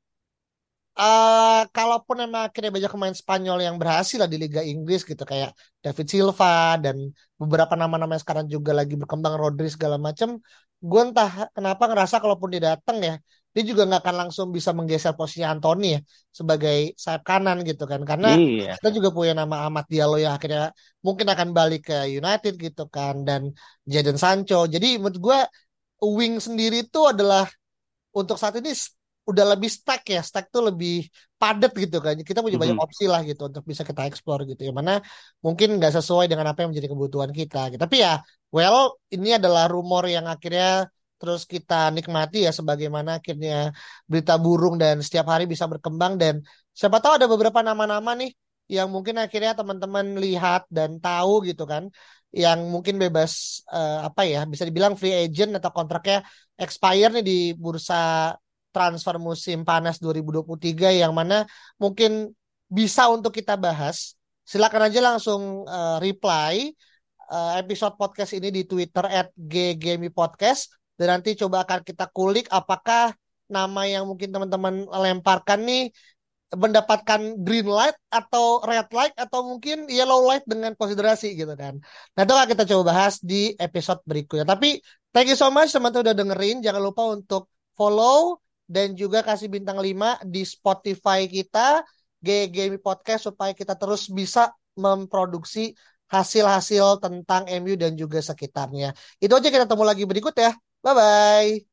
uh, 0.98 1.62
kalaupun 1.74 2.26
emang 2.26 2.50
akhirnya 2.50 2.72
banyak 2.74 2.92
pemain 2.92 3.16
Spanyol 3.16 3.60
yang 3.66 3.76
berhasil 3.82 4.18
lah 4.22 4.30
di 4.30 4.38
Liga 4.38 4.62
Inggris 4.62 5.02
gitu 5.04 5.24
kayak 5.26 5.54
David 5.82 6.08
Silva 6.10 6.78
dan 6.80 7.12
beberapa 7.38 7.74
nama-nama 7.74 8.16
yang 8.16 8.24
sekarang 8.24 8.46
juga 8.50 8.72
lagi 8.72 8.94
berkembang 8.96 9.36
Rodri 9.38 9.70
segala 9.70 9.98
macam 9.98 10.40
gue 10.84 11.02
entah 11.02 11.48
kenapa 11.56 11.88
ngerasa 11.88 12.20
kalaupun 12.20 12.52
dia 12.52 12.76
datang 12.76 13.00
ya 13.00 13.16
dia 13.54 13.64
juga 13.70 13.86
nggak 13.86 14.02
akan 14.02 14.16
langsung 14.26 14.48
bisa 14.50 14.74
menggeser 14.74 15.14
posisi 15.14 15.46
Anthony 15.46 15.96
ya 15.96 16.00
sebagai 16.34 16.98
sayap 16.98 17.22
kanan 17.22 17.62
gitu 17.62 17.86
kan 17.86 18.02
karena 18.02 18.34
iya. 18.34 18.74
kita 18.82 18.90
juga 18.90 19.14
punya 19.14 19.38
nama 19.38 19.70
Ahmad 19.70 19.86
Diallo 19.86 20.18
yang 20.18 20.34
akhirnya 20.34 20.74
mungkin 21.06 21.30
akan 21.30 21.54
balik 21.54 21.94
ke 21.94 21.98
United 22.10 22.58
gitu 22.58 22.90
kan 22.90 23.22
dan 23.22 23.54
Jadon 23.86 24.18
Sancho 24.18 24.66
jadi 24.66 24.98
menurut 24.98 25.20
gue 25.22 25.40
wing 26.04 26.42
sendiri 26.42 26.84
itu 26.84 27.02
adalah 27.06 27.46
untuk 28.12 28.42
saat 28.42 28.58
ini 28.58 28.74
udah 29.24 29.46
lebih 29.56 29.72
stack 29.72 30.04
ya 30.12 30.20
stack 30.20 30.52
tuh 30.52 30.68
lebih 30.68 31.08
padat 31.40 31.72
gitu 31.72 31.98
kan 32.04 32.16
kita 32.20 32.44
punya 32.44 32.60
banyak 32.60 32.76
mm 32.76 32.84
-hmm. 32.84 32.92
opsi 32.92 33.06
lah 33.08 33.24
gitu 33.24 33.48
untuk 33.48 33.64
bisa 33.64 33.88
kita 33.88 34.04
explore 34.08 34.44
gitu 34.44 34.62
ya 34.68 34.72
mana 34.76 35.00
mungkin 35.40 35.80
nggak 35.80 35.96
sesuai 36.00 36.28
dengan 36.28 36.52
apa 36.52 36.64
yang 36.64 36.76
menjadi 36.76 36.92
kebutuhan 36.92 37.32
kita 37.32 37.72
gitu. 37.72 37.80
tapi 37.80 38.04
ya 38.04 38.20
well 38.52 39.00
ini 39.16 39.40
adalah 39.40 39.72
rumor 39.72 40.04
yang 40.12 40.28
akhirnya 40.28 40.92
terus 41.24 41.48
kita 41.48 41.88
nikmati 41.96 42.44
ya 42.44 42.52
sebagaimana 42.52 43.24
akhirnya 43.24 43.72
berita 44.12 44.36
burung 44.36 44.76
dan 44.76 45.00
setiap 45.00 45.32
hari 45.32 45.48
bisa 45.48 45.72
berkembang 45.72 46.20
dan 46.20 46.44
siapa 46.76 47.00
tahu 47.00 47.16
ada 47.16 47.32
beberapa 47.32 47.64
nama-nama 47.64 48.12
nih 48.20 48.36
yang 48.68 48.92
mungkin 48.92 49.16
akhirnya 49.24 49.56
teman-teman 49.56 50.20
lihat 50.20 50.68
dan 50.68 51.00
tahu 51.00 51.48
gitu 51.48 51.64
kan 51.64 51.88
yang 52.34 52.60
mungkin 52.68 52.98
bebas 52.98 53.64
uh, 53.70 54.10
apa 54.10 54.26
ya 54.26 54.44
bisa 54.50 54.66
dibilang 54.66 54.98
free 55.00 55.14
agent 55.14 55.54
atau 55.54 55.70
kontraknya 55.70 56.26
expire 56.58 57.14
nih 57.14 57.24
di 57.24 57.38
bursa 57.54 58.34
transfer 58.74 59.22
musim 59.22 59.62
panas 59.62 60.02
2023 60.02 60.98
yang 60.98 61.14
mana 61.14 61.46
mungkin 61.78 62.34
bisa 62.66 63.06
untuk 63.14 63.30
kita 63.30 63.54
bahas. 63.54 64.18
Silakan 64.44 64.90
aja 64.90 65.00
langsung 65.00 65.64
uh, 65.70 66.02
reply 66.02 66.74
uh, 67.30 67.56
episode 67.62 67.96
podcast 67.96 68.34
ini 68.36 68.50
di 68.50 68.66
Twitter 68.66 69.06
at 69.06 69.30
Podcast 70.12 70.74
dan 70.98 71.20
nanti 71.20 71.38
coba 71.38 71.64
akan 71.64 71.86
kita 71.86 72.10
kulik 72.12 72.50
apakah 72.50 73.14
nama 73.48 73.82
yang 73.86 74.10
mungkin 74.10 74.34
teman-teman 74.34 74.90
lemparkan 74.90 75.62
nih 75.64 75.94
mendapatkan 76.54 77.42
green 77.42 77.66
light 77.66 77.98
atau 78.14 78.62
red 78.62 78.86
light 78.94 79.14
atau 79.18 79.42
mungkin 79.42 79.90
yellow 79.90 80.22
light 80.30 80.46
dengan 80.46 80.78
konsiderasi 80.78 81.34
gitu 81.34 81.54
kan. 81.58 81.82
Nah 82.14 82.22
itu 82.26 82.34
kita 82.34 82.64
coba 82.70 82.94
bahas 82.94 83.18
di 83.22 83.58
episode 83.58 84.06
berikutnya. 84.06 84.46
Tapi 84.46 84.78
thank 85.10 85.30
you 85.30 85.38
so 85.38 85.50
much 85.50 85.74
teman-teman 85.74 86.14
udah 86.14 86.16
dengerin. 86.18 86.62
Jangan 86.62 86.82
lupa 86.82 87.10
untuk 87.10 87.50
follow 87.74 88.43
dan 88.68 88.96
juga 88.96 89.22
kasih 89.22 89.52
bintang 89.52 89.78
5 89.80 90.20
di 90.24 90.44
Spotify 90.48 91.28
kita 91.28 91.84
GGMI 92.24 92.80
Podcast 92.80 93.28
supaya 93.28 93.52
kita 93.52 93.76
terus 93.76 94.08
bisa 94.08 94.52
memproduksi 94.80 95.76
hasil-hasil 96.08 97.02
tentang 97.04 97.44
MU 97.50 97.74
dan 97.76 97.98
juga 97.98 98.22
sekitarnya. 98.22 98.94
Itu 99.20 99.34
aja 99.34 99.50
kita 99.50 99.66
ketemu 99.66 99.84
lagi 99.84 100.04
berikut 100.08 100.36
ya. 100.38 100.52
Bye 100.84 100.94
bye. 100.96 101.73